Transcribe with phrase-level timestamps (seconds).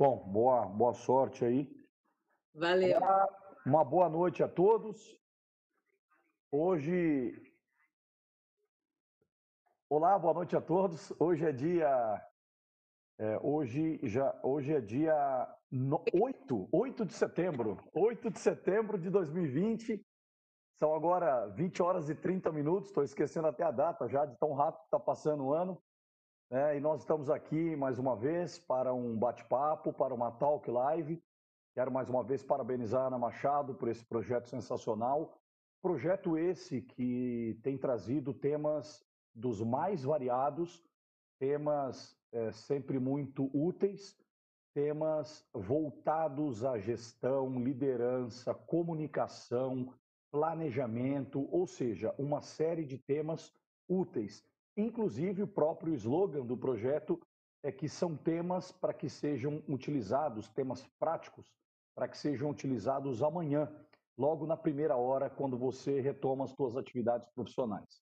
[0.00, 1.70] Bom, boa, boa sorte aí.
[2.54, 2.96] Valeu.
[2.96, 3.28] Uma,
[3.66, 5.14] uma boa noite a todos.
[6.50, 7.34] Hoje.
[9.90, 11.12] Olá, boa noite a todos.
[11.20, 12.26] Hoje é dia.
[13.18, 15.14] É, hoje, já, hoje é dia
[15.70, 17.76] no, 8, 8 de setembro.
[17.92, 20.02] 8 de setembro de 2020.
[20.78, 22.88] São agora 20 horas e 30 minutos.
[22.88, 25.78] Estou esquecendo até a data já, de tão rápido que está passando o ano.
[26.52, 31.22] É, e nós estamos aqui mais uma vez para um bate-papo, para uma talk live.
[31.76, 35.38] Quero mais uma vez parabenizar a Ana Machado por esse projeto sensacional.
[35.80, 39.00] Projeto esse que tem trazido temas
[39.32, 40.84] dos mais variados,
[41.38, 44.18] temas é, sempre muito úteis,
[44.74, 49.94] temas voltados à gestão, liderança, comunicação,
[50.32, 53.54] planejamento, ou seja, uma série de temas
[53.88, 54.44] úteis
[54.76, 57.20] Inclusive, o próprio slogan do projeto
[57.62, 61.52] é que são temas para que sejam utilizados, temas práticos,
[61.94, 63.70] para que sejam utilizados amanhã,
[64.16, 68.00] logo na primeira hora, quando você retoma as suas atividades profissionais.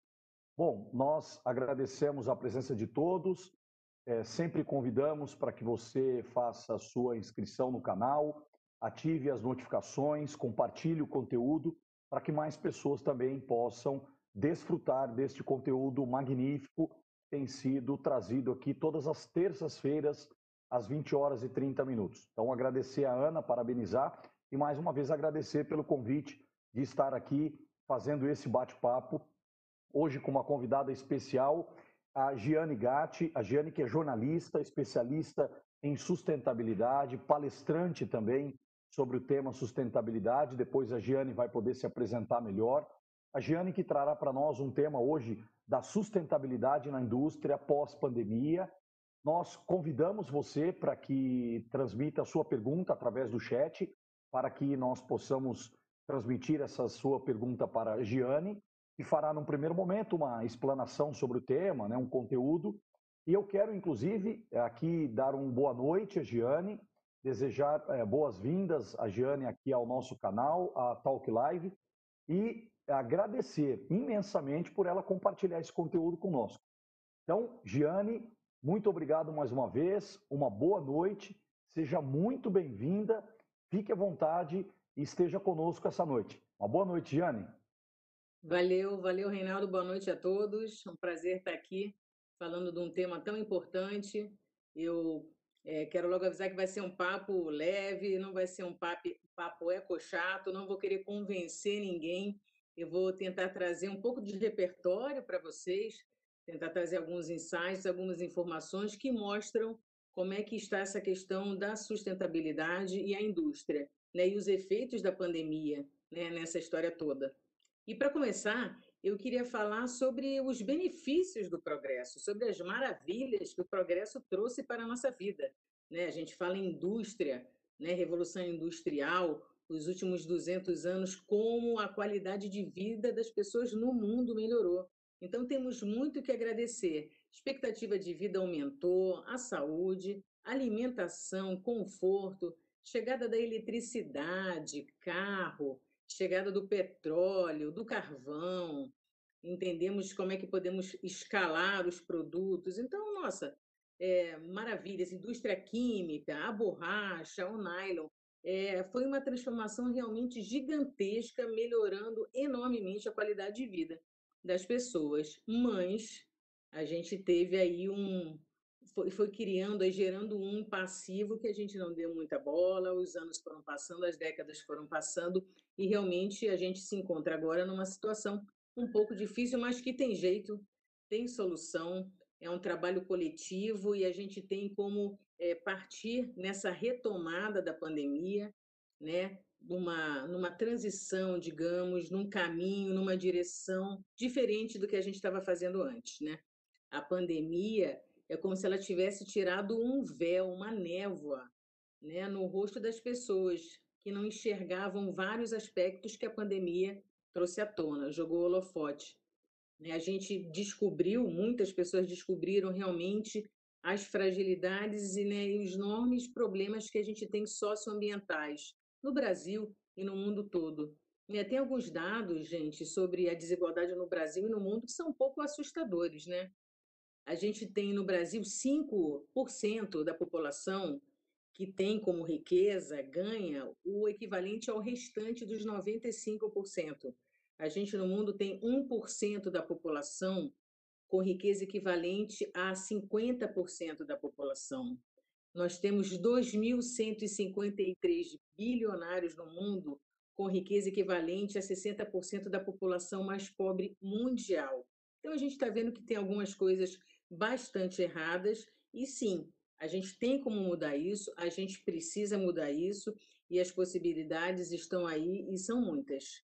[0.57, 3.53] Bom, nós agradecemos a presença de todos,
[4.07, 8.43] é, sempre convidamos para que você faça a sua inscrição no canal,
[8.81, 11.77] ative as notificações, compartilhe o conteúdo,
[12.11, 14.07] para que mais pessoas também possam
[14.39, 16.91] desfrutar deste conteúdo magnífico
[17.31, 20.29] tem sido trazido aqui todas as terças-feiras,
[20.71, 22.29] às 20 horas e 30 minutos.
[22.33, 24.23] Então, agradecer a Ana, parabenizar
[24.53, 26.41] e mais uma vez agradecer pelo convite
[26.73, 29.21] de estar aqui fazendo esse bate-papo.
[29.93, 31.75] Hoje, com uma convidada especial,
[32.15, 35.51] a Giane Gatti, a Giane que é jornalista, especialista
[35.83, 38.59] em sustentabilidade, palestrante também
[38.91, 40.57] sobre o tema sustentabilidade.
[40.57, 42.87] Depois a Giane vai poder se apresentar melhor.
[43.33, 48.71] A Giane que trará para nós um tema hoje da sustentabilidade na indústria pós-pandemia.
[49.23, 53.87] Nós convidamos você para que transmita a sua pergunta através do chat,
[54.31, 55.71] para que nós possamos
[56.07, 58.63] transmitir essa sua pergunta para a Giane,
[58.97, 62.81] que fará num primeiro momento uma explanação sobre o tema, né, um conteúdo.
[63.27, 66.81] E eu quero, inclusive, aqui dar uma boa noite a Giane,
[67.23, 71.77] desejar é, boas-vindas a Giane aqui ao nosso canal, a Talk Live,
[72.27, 76.63] e agradecer imensamente por ela compartilhar esse conteúdo conosco.
[77.25, 78.27] Então, Giane,
[78.63, 81.39] muito obrigado mais uma vez, uma boa noite,
[81.69, 83.23] seja muito bem-vinda,
[83.71, 84.67] fique à vontade
[84.97, 86.43] e esteja conosco essa noite.
[86.59, 87.47] Uma boa noite, Giane.
[88.43, 91.95] Valeu, valeu, Reinaldo, boa noite a todos, é um prazer estar aqui
[92.39, 94.33] falando de um tema tão importante.
[94.75, 95.29] Eu
[95.65, 99.09] é, quero logo avisar que vai ser um papo leve, não vai ser um papo,
[99.35, 102.41] papo eco-chato, não vou querer convencer ninguém
[102.79, 106.05] eu vou tentar trazer um pouco de repertório para vocês,
[106.47, 109.77] tentar trazer alguns insights, algumas informações que mostram
[110.15, 115.03] como é que está essa questão da sustentabilidade e a indústria, né, e os efeitos
[115.03, 117.35] da pandemia né, nessa história toda.
[117.85, 123.61] E para começar, eu queria falar sobre os benefícios do progresso, sobre as maravilhas que
[123.61, 125.53] o progresso trouxe para a nossa vida.
[125.91, 126.07] Né?
[126.07, 127.45] A gente fala em indústria,
[127.79, 133.93] né, revolução industrial, os últimos 200 anos, como a qualidade de vida das pessoas no
[133.93, 134.89] mundo melhorou.
[135.21, 137.11] Então, temos muito que agradecer.
[137.31, 147.71] Expectativa de vida aumentou, a saúde, alimentação, conforto, chegada da eletricidade, carro, chegada do petróleo,
[147.71, 148.91] do carvão.
[149.45, 152.79] Entendemos como é que podemos escalar os produtos.
[152.79, 153.55] Então, nossa,
[154.01, 155.13] é, maravilhas.
[155.13, 158.09] Indústria química, a borracha, o nylon
[158.49, 164.01] é, foi uma transformação realmente gigantesca, melhorando enormemente a qualidade de vida
[164.43, 165.39] das pessoas.
[165.47, 166.25] Mas
[166.73, 168.39] a gente teve aí um.
[168.95, 173.15] Foi, foi criando, aí, gerando um passivo que a gente não deu muita bola, os
[173.17, 177.85] anos foram passando, as décadas foram passando, e realmente a gente se encontra agora numa
[177.85, 178.43] situação
[178.75, 180.59] um pouco difícil, mas que tem jeito,
[181.07, 182.11] tem solução,
[182.41, 188.53] é um trabalho coletivo e a gente tem como é, partir nessa retomada da pandemia,
[189.01, 195.41] né, numa, numa transição, digamos, num caminho, numa direção diferente do que a gente estava
[195.41, 196.21] fazendo antes.
[196.21, 196.39] Né?
[196.91, 201.49] A pandemia é como se ela tivesse tirado um véu, uma névoa
[202.01, 207.03] né, no rosto das pessoas que não enxergavam vários aspectos que a pandemia
[207.33, 209.17] trouxe à tona, jogou holofote.
[209.79, 209.93] Né?
[209.93, 213.49] A gente descobriu, muitas pessoas descobriram realmente
[213.83, 219.75] as fragilidades e, né, e os enormes problemas que a gente tem socioambientais no Brasil
[219.97, 220.97] e no mundo todo.
[221.29, 225.11] E tem alguns dados, gente, sobre a desigualdade no Brasil e no mundo que são
[225.11, 226.51] um pouco assustadores, né?
[227.27, 231.01] A gente tem no Brasil 5% da população
[231.53, 237.15] que tem como riqueza ganha o equivalente ao restante dos 95%.
[237.59, 240.51] A gente no mundo tem 1% da população
[241.09, 244.97] com riqueza equivalente a 50% da população.
[245.55, 250.01] Nós temos 2.153 bilionários no mundo
[250.37, 254.87] com riqueza equivalente a 60% da população mais pobre mundial.
[255.19, 256.97] Então, a gente está vendo que tem algumas coisas
[257.29, 263.13] bastante erradas, e sim, a gente tem como mudar isso, a gente precisa mudar isso,
[263.51, 266.45] e as possibilidades estão aí e são muitas.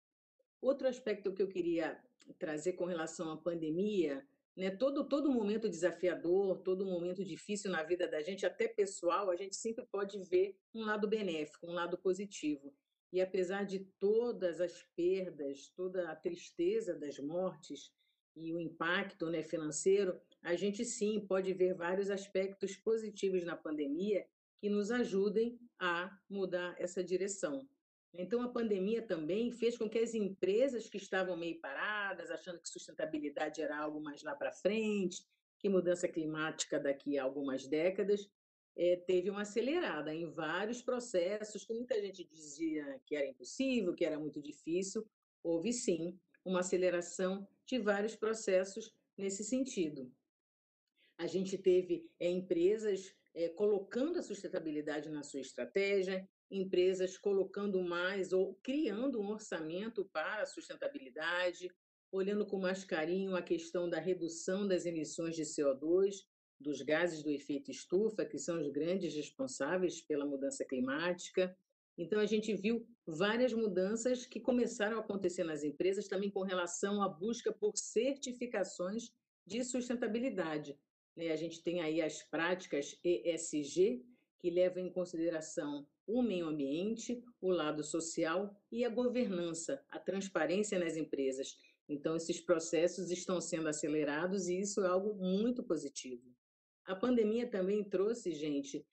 [0.62, 2.02] Outro aspecto que eu queria
[2.40, 8.08] trazer com relação à pandemia, né, todo, todo momento desafiador, todo momento difícil na vida
[8.08, 12.74] da gente, até pessoal, a gente sempre pode ver um lado benéfico, um lado positivo.
[13.12, 17.92] E apesar de todas as perdas, toda a tristeza das mortes
[18.36, 24.26] e o impacto né, financeiro, a gente sim pode ver vários aspectos positivos na pandemia
[24.60, 27.68] que nos ajudem a mudar essa direção.
[28.16, 32.70] Então, a pandemia também fez com que as empresas que estavam meio paradas, achando que
[32.70, 35.26] sustentabilidade era algo mais lá para frente,
[35.60, 38.30] que mudança climática daqui a algumas décadas,
[38.76, 44.04] é, teve uma acelerada em vários processos que muita gente dizia que era impossível, que
[44.04, 45.08] era muito difícil.
[45.44, 50.12] Houve sim uma aceleração de vários processos nesse sentido.
[51.18, 58.34] A gente teve é, empresas é, colocando a sustentabilidade na sua estratégia, empresas colocando mais
[58.34, 61.72] ou criando um orçamento para a sustentabilidade,
[62.14, 66.14] olhando com mais carinho a questão da redução das emissões de CO2,
[66.60, 71.58] dos gases do efeito estufa, que são os grandes responsáveis pela mudança climática.
[71.98, 77.02] Então, a gente viu várias mudanças que começaram a acontecer nas empresas também com relação
[77.02, 79.12] à busca por certificações
[79.46, 80.78] de sustentabilidade.
[81.16, 81.32] Né?
[81.32, 84.06] A gente tem aí as práticas ESG,
[84.40, 90.78] que levam em consideração o meio ambiente, o lado social e a governança, a transparência
[90.78, 91.58] nas empresas.
[91.88, 96.24] Então, esses processos estão sendo acelerados e isso é algo muito positivo.
[96.86, 98.86] A pandemia também trouxe, gente,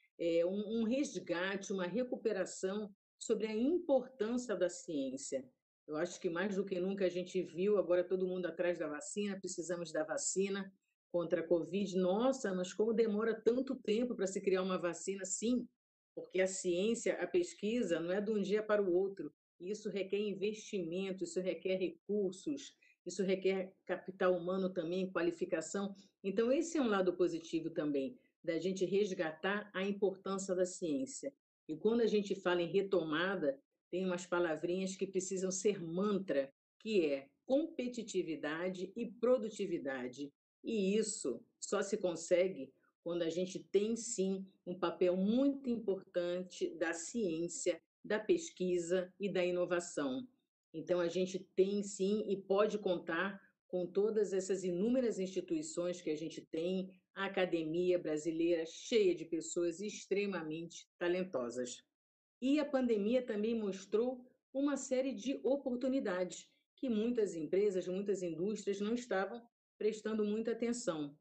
[0.46, 5.48] um, um resgate, uma recuperação sobre a importância da ciência.
[5.86, 8.86] Eu acho que mais do que nunca a gente viu agora todo mundo atrás da
[8.86, 10.72] vacina, precisamos da vacina
[11.10, 11.96] contra a Covid.
[11.96, 15.24] Nossa, mas como demora tanto tempo para se criar uma vacina?
[15.24, 15.66] Sim,
[16.14, 19.32] porque a ciência, a pesquisa, não é de um dia para o outro.
[19.58, 22.72] Isso requer investimento, isso requer recursos,
[23.06, 25.94] isso requer capital humano também, qualificação.
[26.22, 31.32] Então, esse é um lado positivo também, da gente resgatar a importância da ciência.
[31.68, 33.58] E quando a gente fala em retomada,
[33.90, 40.32] tem umas palavrinhas que precisam ser mantra, que é competitividade e produtividade.
[40.62, 42.72] E isso só se consegue
[43.02, 49.44] quando a gente tem sim um papel muito importante da ciência, da pesquisa e da
[49.44, 50.26] inovação.
[50.72, 56.16] Então, a gente tem sim e pode contar com todas essas inúmeras instituições que a
[56.16, 61.82] gente tem, a academia brasileira cheia de pessoas extremamente talentosas.
[62.40, 68.94] E a pandemia também mostrou uma série de oportunidades que muitas empresas, muitas indústrias não
[68.94, 69.40] estavam
[69.78, 71.14] prestando muita atenção.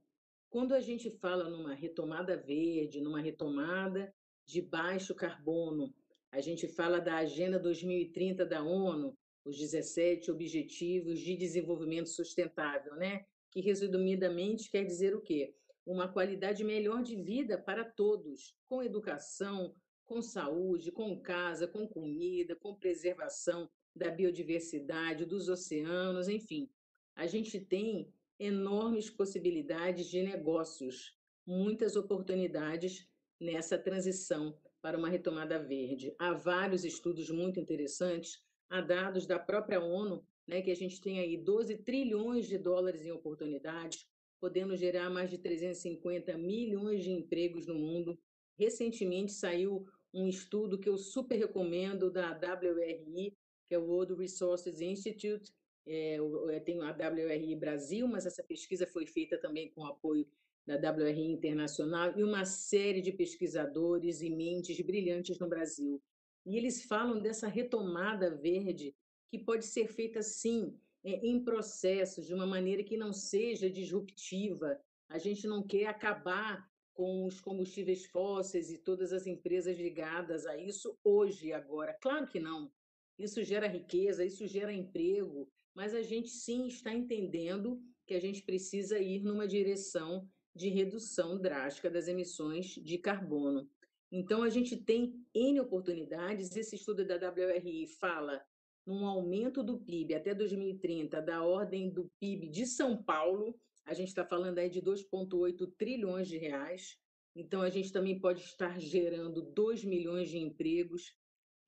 [0.50, 4.12] Quando a gente fala numa retomada verde, numa retomada
[4.46, 5.94] de baixo carbono,
[6.32, 9.16] a gente fala da Agenda 2030 da ONU,
[9.46, 13.26] os 17 Objetivos de Desenvolvimento Sustentável, né?
[13.52, 15.54] que resumidamente quer dizer o quê?
[15.86, 22.56] Uma qualidade melhor de vida para todos, com educação, com saúde, com casa, com comida,
[22.56, 26.70] com preservação da biodiversidade, dos oceanos, enfim.
[27.16, 33.08] A gente tem enormes possibilidades de negócios, muitas oportunidades
[33.40, 36.16] nessa transição para uma retomada verde.
[36.18, 41.20] Há vários estudos muito interessantes a dados da própria ONU, né, que a gente tem
[41.20, 44.08] aí 12 trilhões de dólares em oportunidades,
[44.40, 48.18] podendo gerar mais de 350 milhões de empregos no mundo.
[48.58, 53.36] Recentemente saiu um estudo que eu super recomendo da WRI,
[53.68, 55.52] que é o World Resources Institute,
[55.86, 56.18] é,
[56.66, 60.28] tem a WRI Brasil, mas essa pesquisa foi feita também com apoio
[60.66, 66.02] da WRI Internacional e uma série de pesquisadores e mentes brilhantes no Brasil.
[66.50, 68.96] E eles falam dessa retomada verde
[69.30, 74.82] que pode ser feita, sim, é, em processos, de uma maneira que não seja disruptiva.
[75.08, 80.58] A gente não quer acabar com os combustíveis fósseis e todas as empresas ligadas a
[80.58, 81.96] isso hoje e agora.
[82.02, 82.72] Claro que não.
[83.16, 88.42] Isso gera riqueza, isso gera emprego, mas a gente sim está entendendo que a gente
[88.42, 93.70] precisa ir numa direção de redução drástica das emissões de carbono.
[94.12, 96.56] Então, a gente tem N oportunidades.
[96.56, 98.44] Esse estudo da WRI fala
[98.86, 103.60] num aumento do PIB até 2030 da ordem do PIB de São Paulo.
[103.86, 106.98] A gente está falando aí de 2,8 trilhões de reais.
[107.36, 111.16] Então, a gente também pode estar gerando 2 milhões de empregos.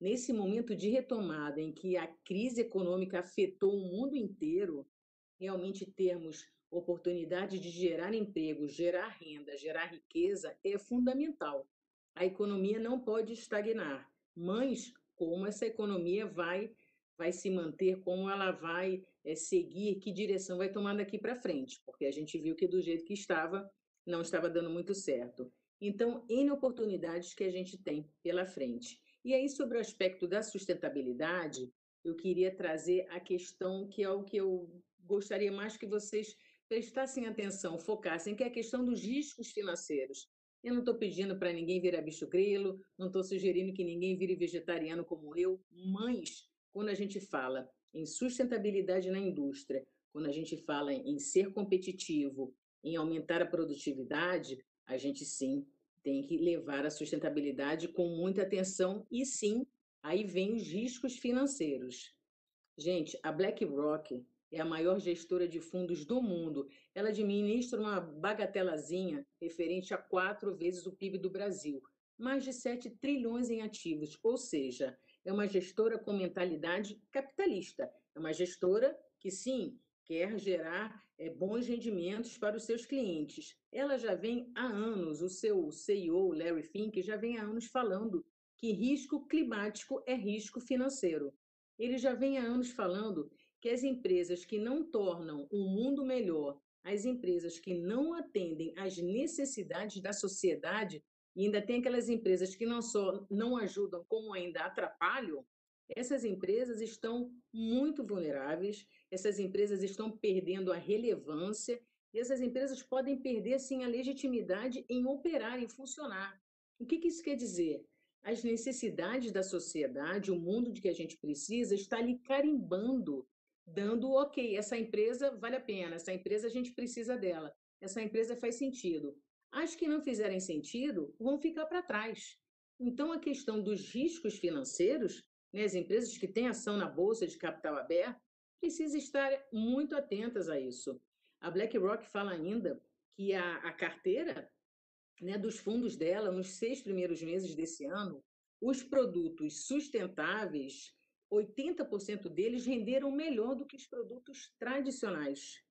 [0.00, 4.84] Nesse momento de retomada em que a crise econômica afetou o mundo inteiro,
[5.38, 11.68] realmente termos oportunidade de gerar emprego, gerar renda, gerar riqueza é fundamental.
[12.14, 16.74] A economia não pode estagnar, mas como essa economia vai
[17.16, 21.80] vai se manter, como ela vai é, seguir, que direção vai tomar daqui para frente,
[21.84, 23.70] porque a gente viu que do jeito que estava,
[24.04, 25.52] não estava dando muito certo.
[25.80, 29.00] Então, N oportunidades que a gente tem pela frente.
[29.24, 31.72] E aí, sobre o aspecto da sustentabilidade,
[32.04, 34.68] eu queria trazer a questão que é o que eu
[35.00, 36.36] gostaria mais que vocês
[36.68, 40.28] prestassem atenção, focassem, que é a questão dos riscos financeiros.
[40.62, 44.36] Eu não estou pedindo para ninguém virar bicho grilo, não estou sugerindo que ninguém vire
[44.36, 50.56] vegetariano como eu, mas quando a gente fala em sustentabilidade na indústria, quando a gente
[50.56, 52.54] fala em ser competitivo,
[52.84, 55.66] em aumentar a produtividade, a gente sim
[56.02, 59.66] tem que levar a sustentabilidade com muita atenção e sim,
[60.02, 62.14] aí vem os riscos financeiros.
[62.76, 66.68] Gente, a BlackRock é a maior gestora de fundos do mundo.
[66.94, 71.82] Ela administra uma bagatelazinha referente a quatro vezes o PIB do Brasil,
[72.18, 77.90] mais de 7 trilhões em ativos, ou seja, é uma gestora com mentalidade capitalista.
[78.14, 83.56] É uma gestora que, sim, quer gerar é, bons rendimentos para os seus clientes.
[83.72, 88.24] Ela já vem há anos, o seu CEO, Larry Fink, já vem há anos falando
[88.58, 91.32] que risco climático é risco financeiro.
[91.78, 93.30] Ele já vem há anos falando
[93.62, 98.98] que as empresas que não tornam o mundo melhor, as empresas que não atendem às
[98.98, 101.00] necessidades da sociedade,
[101.36, 105.46] e ainda tem aquelas empresas que não só não ajudam, como ainda atrapalham,
[105.88, 111.80] essas empresas estão muito vulneráveis, essas empresas estão perdendo a relevância,
[112.12, 116.36] e essas empresas podem perder, sim, a legitimidade em operar, em funcionar.
[116.80, 117.86] O que, que isso quer dizer?
[118.24, 123.24] As necessidades da sociedade, o mundo de que a gente precisa, está ali carimbando
[123.66, 128.36] dando ok, essa empresa vale a pena, essa empresa a gente precisa dela, essa empresa
[128.36, 129.16] faz sentido.
[129.50, 132.38] As que não fizerem sentido vão ficar para trás.
[132.80, 137.36] Então, a questão dos riscos financeiros, né, as empresas que têm ação na bolsa de
[137.36, 138.20] capital aberto,
[138.60, 141.00] precisam estar muito atentas a isso.
[141.40, 142.80] A BlackRock fala ainda
[143.14, 144.50] que a, a carteira
[145.20, 148.24] né, dos fundos dela, nos seis primeiros meses desse ano,
[148.60, 150.94] os produtos sustentáveis
[151.32, 155.62] 80% deles renderam melhor do que os produtos tradicionais.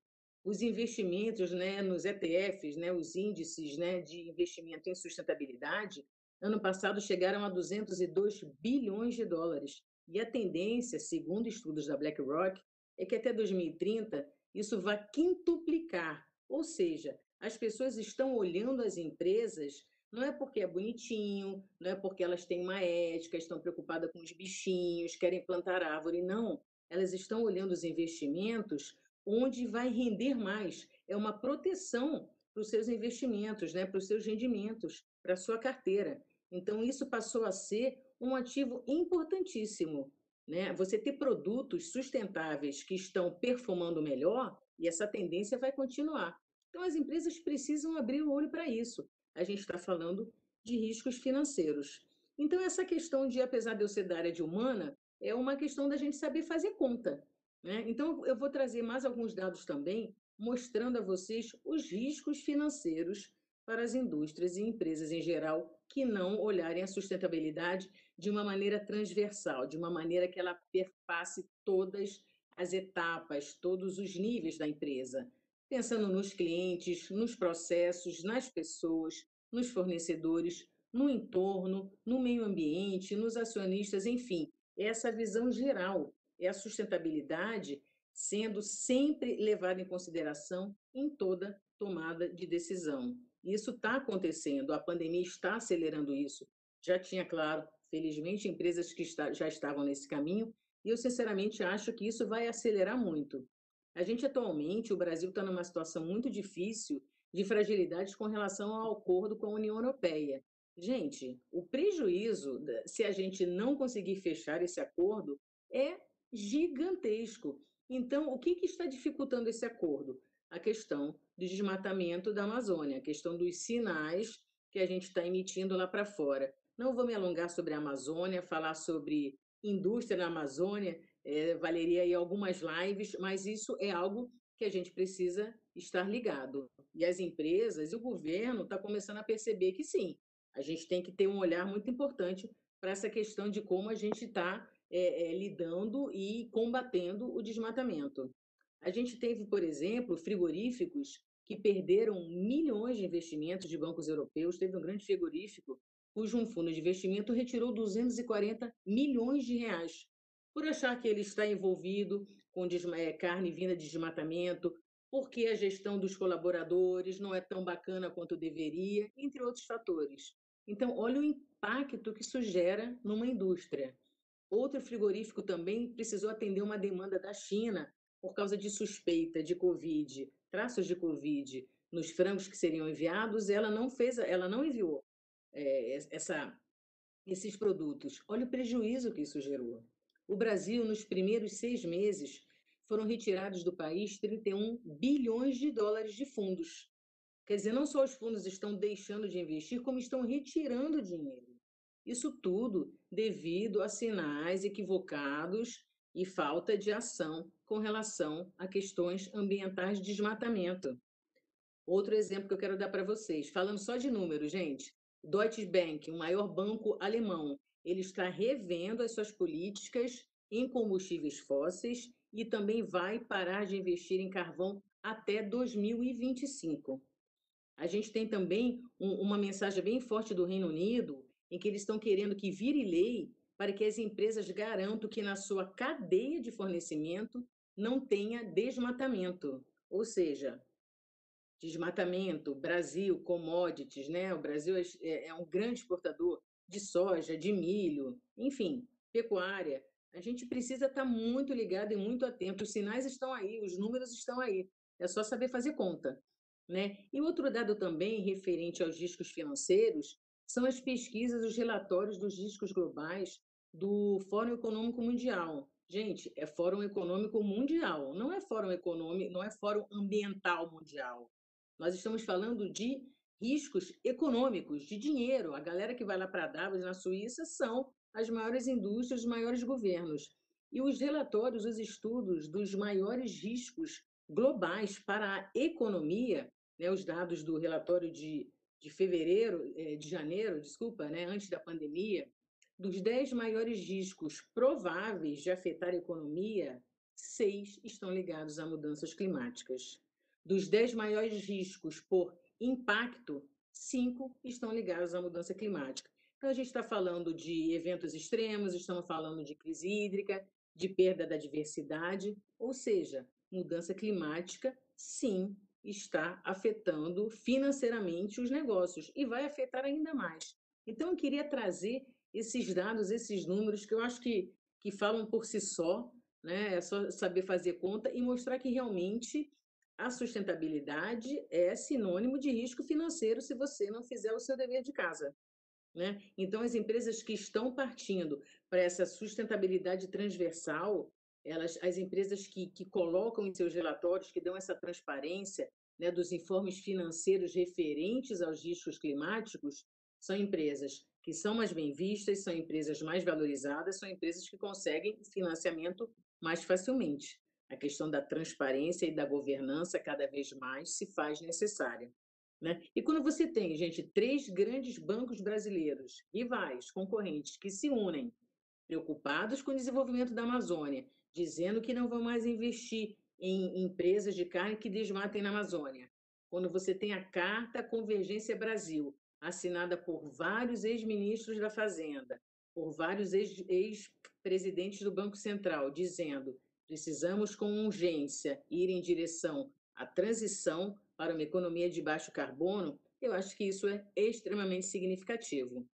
[0.44, 6.04] Os investimentos né, nos ETFs, né, os índices né, de investimento em sustentabilidade,
[6.42, 9.84] ano passado chegaram a 202 bilhões de dólares.
[10.08, 12.60] E a tendência, segundo estudos da BlackRock,
[12.98, 16.28] é que até 2030 isso vá quintuplicar.
[16.50, 21.96] Ou seja, as pessoas estão olhando as empresas não é porque é bonitinho, não é
[21.96, 26.62] porque elas têm uma ética, estão preocupadas com os bichinhos, querem plantar árvore, não.
[26.90, 30.88] Elas estão olhando os investimentos onde vai render mais.
[31.08, 33.86] É uma proteção para os seus investimentos, né?
[33.86, 36.22] para os seus rendimentos, para a sua carteira.
[36.52, 40.12] Então, isso passou a ser um ativo importantíssimo.
[40.46, 40.74] Né?
[40.74, 46.38] Você ter produtos sustentáveis que estão performando melhor, e essa tendência vai continuar.
[46.70, 50.32] Então, as empresas precisam abrir o olho para isso a gente está falando
[50.64, 52.06] de riscos financeiros.
[52.38, 55.88] Então, essa questão de, apesar de eu ser da área de humana, é uma questão
[55.88, 57.24] da gente saber fazer conta.
[57.64, 57.84] Né?
[57.88, 63.32] Então, eu vou trazer mais alguns dados também, mostrando a vocês os riscos financeiros
[63.66, 68.80] para as indústrias e empresas em geral que não olharem a sustentabilidade de uma maneira
[68.80, 72.24] transversal, de uma maneira que ela perpasse todas
[72.58, 75.30] as etapas, todos os níveis da empresa
[75.72, 83.38] pensando nos clientes, nos processos, nas pessoas, nos fornecedores, no entorno, no meio ambiente, nos
[83.38, 87.82] acionistas, enfim, é essa visão geral, é a sustentabilidade
[88.14, 93.18] sendo sempre levada em consideração em toda tomada de decisão.
[93.42, 96.46] Isso está acontecendo, a pandemia está acelerando isso.
[96.86, 102.06] Já tinha, claro, felizmente, empresas que já estavam nesse caminho, e eu sinceramente acho que
[102.06, 103.48] isso vai acelerar muito.
[103.94, 108.94] A gente atualmente, o Brasil está numa situação muito difícil de fragilidades com relação ao
[108.94, 110.44] acordo com a União Europeia.
[110.78, 115.40] Gente, o prejuízo, se a gente não conseguir fechar esse acordo,
[115.72, 115.98] é
[116.32, 117.62] gigantesco.
[117.90, 120.22] Então, o que, que está dificultando esse acordo?
[120.50, 124.40] A questão do desmatamento da Amazônia, a questão dos sinais
[124.72, 126.54] que a gente está emitindo lá para fora.
[126.78, 132.14] Não vou me alongar sobre a Amazônia, falar sobre indústria na Amazônia, é, valeria aí
[132.14, 136.70] algumas lives, mas isso é algo que a gente precisa estar ligado.
[136.94, 140.18] E as empresas e o governo estão tá começando a perceber que sim,
[140.54, 142.50] a gente tem que ter um olhar muito importante
[142.80, 148.30] para essa questão de como a gente está é, é, lidando e combatendo o desmatamento.
[148.82, 154.58] A gente teve, por exemplo, frigoríficos que perderam milhões de investimentos de bancos europeus.
[154.58, 155.80] Teve um grande frigorífico
[156.14, 160.06] cujo um fundo de investimento retirou 240 milhões de reais
[160.54, 162.66] por achar que ele está envolvido com
[162.96, 164.76] é, carne vinda de desmatamento,
[165.10, 170.34] porque a gestão dos colaboradores não é tão bacana quanto deveria, entre outros fatores.
[170.68, 173.96] Então, olha o impacto que isso gera numa indústria.
[174.50, 177.92] Outro frigorífico também precisou atender uma demanda da China
[178.22, 183.70] por causa de suspeita de Covid, traços de Covid nos frangos que seriam enviados, ela
[183.70, 185.04] não fez, ela não enviou
[185.54, 186.58] é, essa,
[187.26, 188.22] esses produtos.
[188.28, 189.84] Olha o prejuízo que isso gerou.
[190.32, 192.42] O Brasil, nos primeiros seis meses,
[192.88, 196.90] foram retirados do país 31 bilhões de dólares de fundos.
[197.46, 201.54] Quer dizer, não só os fundos estão deixando de investir, como estão retirando dinheiro.
[202.06, 205.86] Isso tudo devido a sinais equivocados
[206.16, 210.98] e falta de ação com relação a questões ambientais de desmatamento.
[211.86, 214.96] Outro exemplo que eu quero dar para vocês, falando só de números, gente.
[215.22, 222.12] Deutsche Bank, o maior banco alemão, ele está revendo as suas políticas em combustíveis fósseis
[222.32, 227.02] e também vai parar de investir em carvão até 2025.
[227.78, 231.82] A gente tem também um, uma mensagem bem forte do Reino Unido, em que eles
[231.82, 236.52] estão querendo que vire lei para que as empresas garantam que na sua cadeia de
[236.52, 237.46] fornecimento
[237.76, 239.66] não tenha desmatamento.
[239.90, 240.62] Ou seja,
[241.60, 244.34] desmatamento, Brasil, commodities, né?
[244.34, 249.84] O Brasil é, é, um grande exportador de soja, de milho, enfim, pecuária.
[250.14, 252.64] A gente precisa estar muito ligado e muito atento.
[252.64, 254.70] Os sinais estão aí, os números estão aí.
[254.98, 256.22] É só saber fazer conta.
[256.68, 257.06] Né?
[257.12, 260.18] E outro dado também referente aos riscos financeiros
[260.48, 263.40] são as pesquisas, os relatórios dos riscos globais
[263.74, 265.70] do Fórum Econômico Mundial.
[265.90, 271.30] Gente, é Fórum Econômico Mundial, não é Fórum Econômico, não é Fórum Ambiental Mundial.
[271.78, 273.06] Nós estamos falando de
[273.42, 275.56] riscos econômicos, de dinheiro.
[275.56, 279.64] A galera que vai lá para Davos, na Suíça, são as maiores indústrias, os maiores
[279.64, 280.30] governos.
[280.72, 286.50] E os relatórios, os estudos dos maiores riscos globais para a economia,
[286.80, 288.50] né, os dados do relatório de,
[288.80, 292.30] de fevereiro, eh, de janeiro, desculpa, né, antes da pandemia,
[292.78, 296.82] dos 10 maiores riscos prováveis de afetar a economia,
[297.16, 300.02] seis estão ligados a mudanças climáticas.
[300.44, 306.10] Dos 10 maiores riscos por impacto, cinco estão ligados à mudança climática.
[306.38, 311.28] Então, a gente está falando de eventos extremos, estamos falando de crise hídrica, de perda
[311.28, 319.84] da diversidade, ou seja, mudança climática, sim, está afetando financeiramente os negócios e vai afetar
[319.84, 320.56] ainda mais.
[320.86, 325.46] Então, eu queria trazer esses dados, esses números, que eu acho que, que falam por
[325.46, 326.12] si só,
[326.44, 326.76] né?
[326.76, 329.52] é só saber fazer conta e mostrar que realmente
[330.06, 334.92] a sustentabilidade é sinônimo de risco financeiro se você não fizer o seu dever de
[334.92, 335.36] casa.
[335.94, 336.22] Né?
[336.38, 341.12] Então, as empresas que estão partindo para essa sustentabilidade transversal,
[341.46, 346.32] elas, as empresas que, que colocam em seus relatórios, que dão essa transparência né, dos
[346.32, 349.86] informes financeiros referentes aos riscos climáticos,
[350.20, 355.20] são empresas que são mais bem vistas, são empresas mais valorizadas, são empresas que conseguem
[355.32, 356.10] financiamento
[356.40, 357.40] mais facilmente
[357.72, 362.12] a questão da transparência e da governança cada vez mais se faz necessária.
[362.62, 362.82] Né?
[362.96, 368.32] E quando você tem, gente, três grandes bancos brasileiros, rivais, concorrentes, que se unem,
[368.88, 374.46] preocupados com o desenvolvimento da Amazônia, dizendo que não vão mais investir em empresas de
[374.46, 376.12] carne que desmatem na Amazônia.
[376.50, 382.40] Quando você tem a Carta Convergência Brasil, assinada por vários ex-ministros da Fazenda,
[382.76, 386.60] por vários ex-presidentes do Banco Central, dizendo
[386.92, 393.00] Precisamos, com urgência, ir em direção à transição para uma economia de baixo carbono.
[393.22, 395.88] Eu acho que isso é extremamente significativo.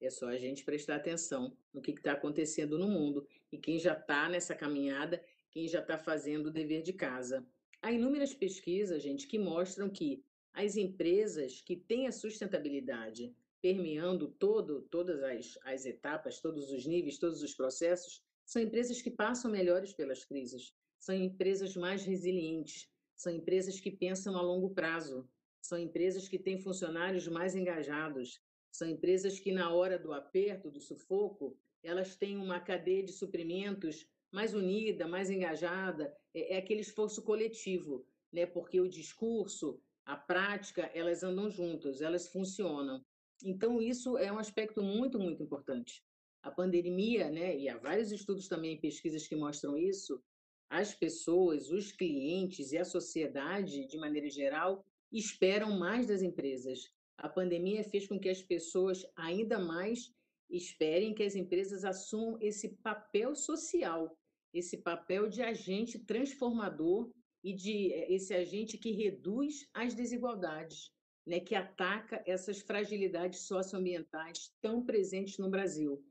[0.00, 3.94] É só a gente prestar atenção no que está acontecendo no mundo e quem já
[3.94, 7.44] está nessa caminhada, quem já está fazendo o dever de casa.
[7.82, 14.82] Há inúmeras pesquisas, gente, que mostram que as empresas que têm a sustentabilidade permeando todo,
[14.82, 19.92] todas as, as etapas, todos os níveis, todos os processos, são empresas que passam melhores
[19.92, 25.28] pelas crises, são empresas mais resilientes, são empresas que pensam a longo prazo,
[25.60, 30.80] são empresas que têm funcionários mais engajados, São empresas que, na hora do aperto, do
[30.80, 37.22] sufoco, elas têm uma cadeia de suprimentos mais unida, mais engajada, é, é aquele esforço
[37.22, 38.46] coletivo, né?
[38.46, 43.04] porque o discurso, a prática, elas andam juntas, elas funcionam.
[43.44, 46.02] Então, isso é um aspecto muito, muito importante.
[46.44, 50.22] A pandemia, né, e há vários estudos também, pesquisas que mostram isso,
[50.68, 56.90] as pessoas, os clientes e a sociedade, de maneira geral, esperam mais das empresas.
[57.16, 60.12] A pandemia fez com que as pessoas ainda mais
[60.50, 64.14] esperem que as empresas assumam esse papel social,
[64.52, 67.10] esse papel de agente transformador
[67.42, 70.92] e de eh, esse agente que reduz as desigualdades,
[71.26, 76.04] né, que ataca essas fragilidades socioambientais tão presentes no Brasil.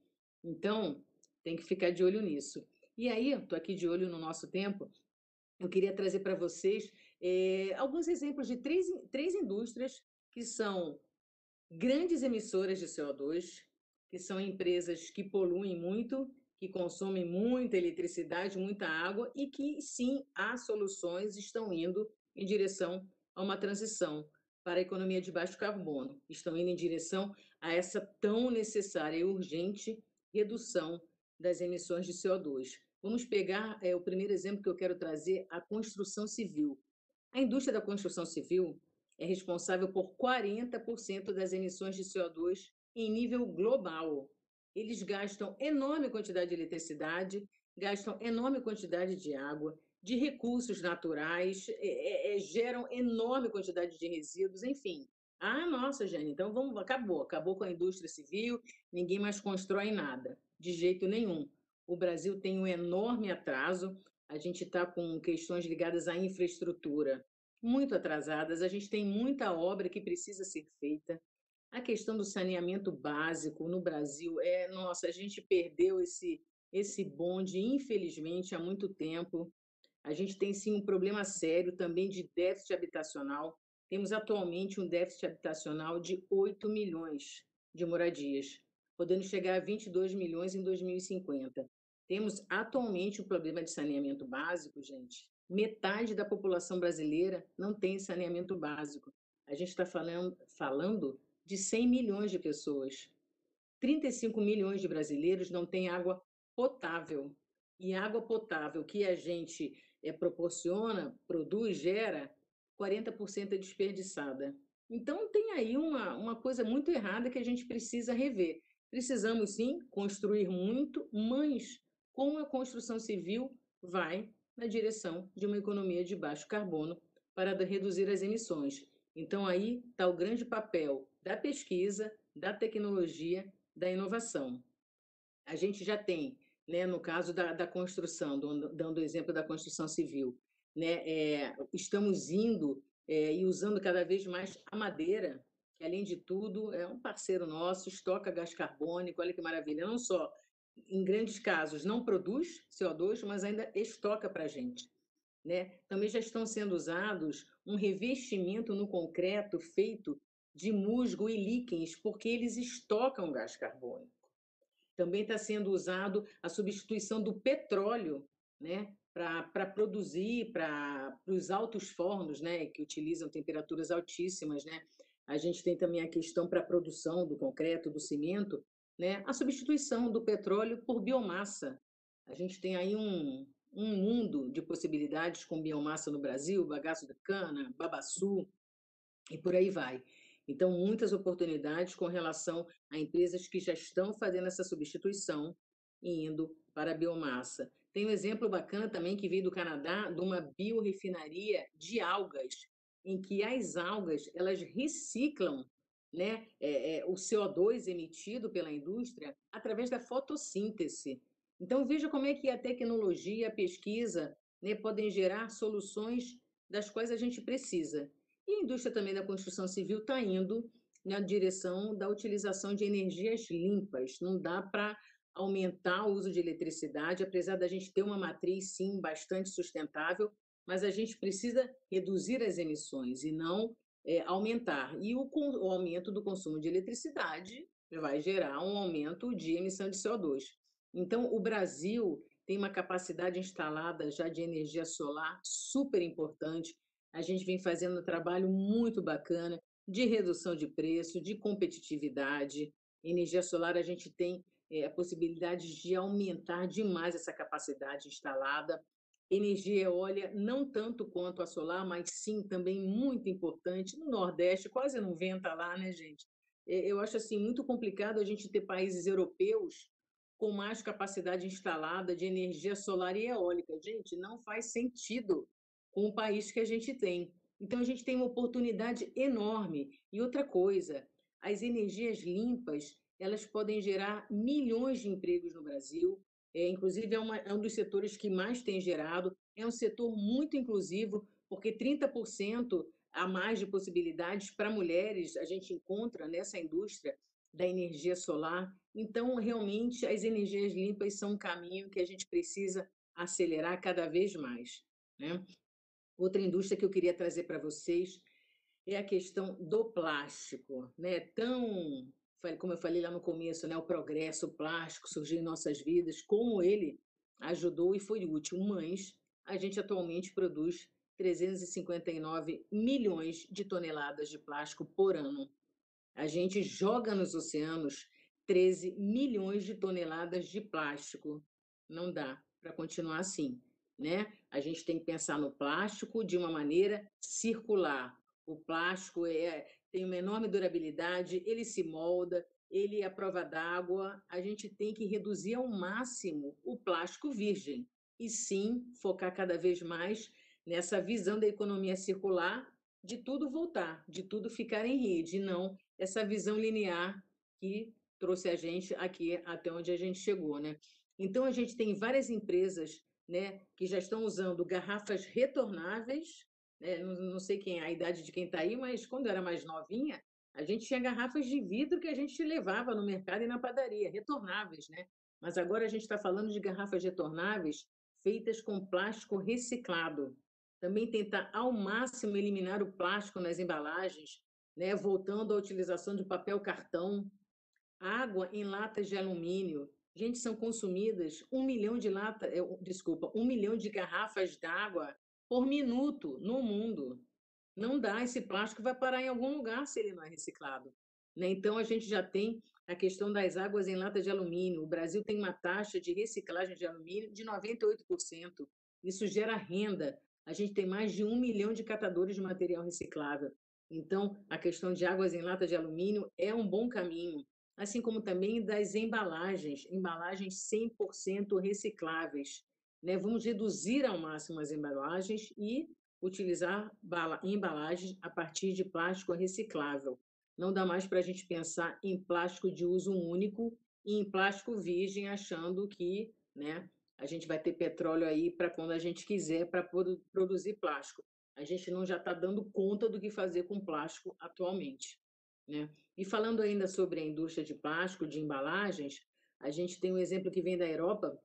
[0.43, 1.03] Então,
[1.43, 2.67] tem que ficar de olho nisso.
[2.97, 4.91] E aí, estou aqui de olho no nosso tempo,
[5.60, 10.99] eu queria trazer para vocês é, alguns exemplos de três, três indústrias que são
[11.71, 13.63] grandes emissoras de CO2,
[14.10, 20.23] que são empresas que poluem muito, que consomem muita eletricidade, muita água e que, sim,
[20.36, 24.29] há soluções, estão indo em direção a uma transição
[24.63, 29.23] para a economia de baixo carbono, estão indo em direção a essa tão necessária e
[29.23, 30.01] urgente
[30.34, 31.02] redução
[31.39, 32.80] das emissões de CO2.
[33.02, 36.80] Vamos pegar é, o primeiro exemplo que eu quero trazer, a construção civil.
[37.32, 38.80] A indústria da construção civil
[39.17, 44.30] é responsável por 40% das emissões de CO2 em nível global.
[44.76, 52.36] Eles gastam enorme quantidade de eletricidade, gastam enorme quantidade de água, de recursos naturais, é,
[52.36, 55.08] é, geram enorme quantidade de resíduos, enfim.
[55.45, 60.39] Ah, nossa, Jane, então vamos, acabou, acabou com a indústria civil, ninguém mais constrói nada,
[60.58, 61.49] de jeito nenhum.
[61.86, 67.25] O Brasil tem um enorme atraso, a gente está com questões ligadas à infraestrutura
[67.62, 71.21] muito atrasadas, a gente tem muita obra que precisa ser feita.
[71.73, 77.60] A questão do saneamento básico no Brasil é, nossa, a gente perdeu esse esse bonde,
[77.60, 79.53] infelizmente, há muito tempo.
[80.03, 83.60] A gente tem sim um problema sério também de déficit habitacional.
[83.93, 88.60] Temos atualmente um déficit habitacional de 8 milhões de moradias
[88.97, 91.69] podendo chegar a 22 milhões em 2050.
[92.08, 95.29] Temos atualmente o problema de saneamento básico, gente.
[95.47, 99.13] Metade da população brasileira não tem saneamento básico.
[99.45, 103.08] A gente está falando, falando de 100 milhões de pessoas.
[103.79, 106.19] 35 milhões de brasileiros não têm água
[106.56, 107.32] potável.
[107.79, 112.36] E água potável que a gente é, proporciona, produz, gera,
[112.79, 114.55] 40% é desperdiçada.
[114.89, 118.62] Então, tem aí uma, uma coisa muito errada que a gente precisa rever.
[118.89, 121.81] Precisamos sim construir muito, mas
[122.13, 127.01] como a construção civil vai na direção de uma economia de baixo carbono
[127.33, 128.86] para reduzir as emissões.
[129.15, 134.63] Então aí está o grande papel da pesquisa, da tecnologia, da inovação.
[135.45, 138.39] A gente já tem, né, no caso da, da construção,
[138.73, 140.38] dando o exemplo da construção civil,
[140.75, 145.43] né, é, estamos indo é, e usando cada vez mais a madeira
[145.75, 149.86] que além de tudo é um parceiro nosso, estoca gás carbônico, olha que maravilha.
[149.86, 150.31] Não só
[150.88, 154.89] em grandes casos não produz CO2, mas ainda estoca para a gente.
[155.43, 155.77] Né?
[155.89, 160.19] Também já estão sendo usados um revestimento no concreto feito
[160.55, 164.13] de musgo e líquens, porque eles estocam gás carbônico.
[164.95, 168.25] Também está sendo usado a substituição do petróleo
[168.57, 174.82] né, para produzir para os altos fornos, né, que utilizam temperaturas altíssimas, né,
[175.28, 178.63] a gente tem também a questão para a produção do concreto, do cimento,
[178.97, 179.23] né?
[179.26, 181.80] a substituição do petróleo por biomassa.
[182.28, 187.13] A gente tem aí um, um mundo de possibilidades com biomassa no Brasil, bagaço de
[187.23, 188.47] cana, babaçu,
[189.32, 190.04] e por aí vai.
[190.45, 195.56] Então, muitas oportunidades com relação a empresas que já estão fazendo essa substituição
[196.02, 197.71] e indo para a biomassa.
[197.93, 202.67] Tem um exemplo bacana também que veio do Canadá, de uma biorefinaria de algas,
[203.06, 205.63] em que as algas elas reciclam
[206.12, 211.21] né, é, é, o CO2 emitido pela indústria através da fotossíntese.
[211.60, 216.38] Então, veja como é que a tecnologia, a pesquisa né, podem gerar soluções
[216.69, 218.12] das quais a gente precisa.
[218.47, 220.69] E a indústria também da construção civil está indo
[221.06, 224.19] na direção da utilização de energias limpas.
[224.19, 224.97] Não dá para
[225.36, 230.32] aumentar o uso de eletricidade, apesar da gente ter uma matriz, sim, bastante sustentável,
[230.65, 234.96] mas a gente precisa reduzir as emissões e não é, aumentar.
[235.00, 239.98] E o, o aumento do consumo de eletricidade vai gerar um aumento de emissão de
[239.98, 240.43] CO2.
[240.93, 246.76] Então, o Brasil tem uma capacidade instalada já de energia solar super importante.
[247.13, 252.74] A gente vem fazendo um trabalho muito bacana de redução de preço, de competitividade.
[253.04, 258.83] Energia solar, a gente tem é, a possibilidade de aumentar demais essa capacidade instalada.
[259.29, 263.97] Energia eólica, não tanto quanto a solar, mas sim também muito importante.
[263.97, 266.25] No Nordeste, quase não venta lá, né, gente?
[266.67, 269.89] É, eu acho assim muito complicado a gente ter países europeus
[270.38, 273.79] com mais capacidade instalada de energia solar e eólica.
[273.79, 275.47] Gente, não faz sentido
[275.91, 277.31] com o país que a gente tem.
[277.62, 279.91] Então, a gente tem uma oportunidade enorme.
[280.12, 281.07] E outra coisa,
[281.41, 286.21] as energias limpas, elas podem gerar milhões de empregos no Brasil.
[286.54, 289.36] É, inclusive, é, uma, é um dos setores que mais tem gerado.
[289.56, 295.73] É um setor muito inclusivo, porque 30% a mais de possibilidades para mulheres a gente
[295.73, 297.15] encontra nessa indústria
[297.54, 298.73] da energia solar.
[298.95, 304.36] Então, realmente, as energias limpas são um caminho que a gente precisa acelerar cada vez
[304.36, 304.84] mais.
[305.19, 305.43] Né?
[306.17, 308.19] Outra indústria que eu queria trazer para vocês
[308.88, 310.91] é a questão do plástico.
[310.97, 311.19] Né?
[311.19, 312.12] Tão,
[312.58, 313.77] como eu falei lá no começo, né?
[313.77, 316.99] o progresso, plástico surgiu em nossas vidas, como ele
[317.39, 324.86] ajudou e foi útil, mas a gente atualmente produz 359 milhões de toneladas de plástico
[324.86, 325.49] por ano.
[326.15, 328.08] A gente joga nos oceanos
[328.45, 331.43] 13 milhões de toneladas de plástico.
[331.88, 333.62] Não dá para continuar assim,
[333.97, 334.32] né?
[334.51, 338.17] A gente tem que pensar no plástico de uma maneira circular.
[338.45, 344.19] O plástico é, tem uma enorme durabilidade, ele se molda, ele é a prova d'água.
[344.27, 347.88] A gente tem que reduzir ao máximo o plástico virgem
[348.19, 350.32] e sim focar cada vez mais
[350.65, 352.67] nessa visão da economia circular,
[353.03, 357.23] de tudo voltar, de tudo ficar em rede, e não essa visão linear
[357.60, 360.75] que trouxe a gente aqui até onde a gente chegou, né?
[361.19, 366.47] Então a gente tem várias empresas, né, que já estão usando garrafas retornáveis.
[366.84, 366.98] Né?
[366.98, 369.41] Não, não sei quem é a idade de quem está aí, mas quando eu era
[369.41, 370.22] mais novinha,
[370.54, 374.12] a gente tinha garrafas de vidro que a gente levava no mercado e na padaria,
[374.12, 375.08] retornáveis, né?
[375.39, 377.88] Mas agora a gente está falando de garrafas retornáveis
[378.22, 380.38] feitas com plástico reciclado.
[380.80, 384.41] Também tentar ao máximo eliminar o plástico nas embalagens,
[384.76, 384.93] né?
[384.96, 387.30] voltando à utilização de papel cartão,
[388.00, 389.89] água em latas de alumínio.
[390.13, 395.15] Gente, são consumidas um milhão de lata, é, desculpa, um milhão de garrafas d'água
[395.54, 397.22] por minuto no mundo.
[397.76, 400.92] Não dá, esse plástico vai parar em algum lugar se ele não é reciclado.
[401.36, 401.48] Né?
[401.48, 404.82] Então, a gente já tem a questão das águas em lata de alumínio.
[404.82, 408.68] O Brasil tem uma taxa de reciclagem de alumínio de 98%.
[409.04, 413.56] Isso gera renda a gente tem mais de um milhão de catadores de material reciclável.
[413.92, 417.46] Então, a questão de águas em lata de alumínio é um bom caminho,
[417.78, 422.66] assim como também das embalagens, embalagens 100% recicláveis.
[423.04, 423.18] Né?
[423.18, 425.89] Vamos reduzir ao máximo as embalagens e
[426.22, 426.89] utilizar
[427.44, 430.18] embalagens a partir de plástico reciclável.
[430.58, 434.80] Não dá mais para a gente pensar em plástico de uso único e em plástico
[434.80, 439.70] virgem, achando que né, a gente vai ter petróleo aí para quando a gente quiser
[439.70, 439.84] para
[440.32, 441.24] produzir plástico.
[441.56, 445.20] A gente não já está dando conta do que fazer com plástico atualmente.
[445.68, 445.89] Né?
[446.18, 449.20] E falando ainda sobre a indústria de plástico, de embalagens,
[449.60, 451.38] a gente tem um exemplo que vem da Europa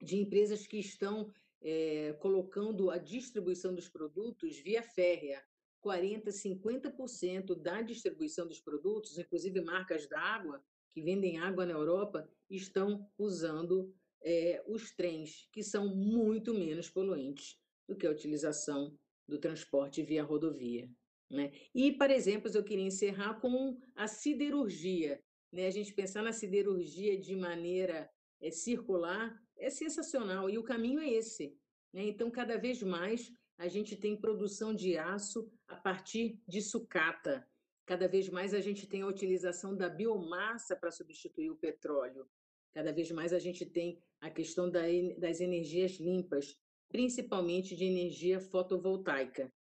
[0.00, 5.42] de empresas que estão é, colocando a distribuição dos produtos via férrea.
[5.84, 13.08] 40%, 50% da distribuição dos produtos, inclusive marcas d'água, que vendem água na Europa, estão
[13.16, 17.56] usando é, os trens, que são muito menos poluentes
[17.86, 20.90] do que a utilização do transporte via rodovia.
[21.30, 21.52] Né?
[21.74, 25.22] E, para exemplos, eu queria encerrar com a siderurgia.
[25.52, 25.66] Né?
[25.66, 31.08] A gente pensar na siderurgia de maneira é, circular é sensacional, e o caminho é
[31.08, 31.56] esse.
[31.92, 32.04] Né?
[32.04, 37.46] Então, cada vez mais, a gente tem produção de aço a partir de sucata.
[37.84, 42.28] Cada vez mais a gente tem a utilização da biomassa para substituir o petróleo.
[42.72, 46.56] Cada vez mais a gente tem a questão das energias limpas,
[46.88, 49.52] principalmente de energia fotovoltaica.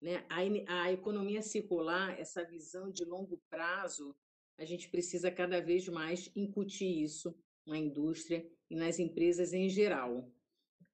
[0.00, 0.24] Né?
[0.28, 4.16] A, a economia circular, essa visão de longo prazo,
[4.58, 7.36] a gente precisa cada vez mais incutir isso
[7.66, 10.30] na indústria e nas empresas em geral.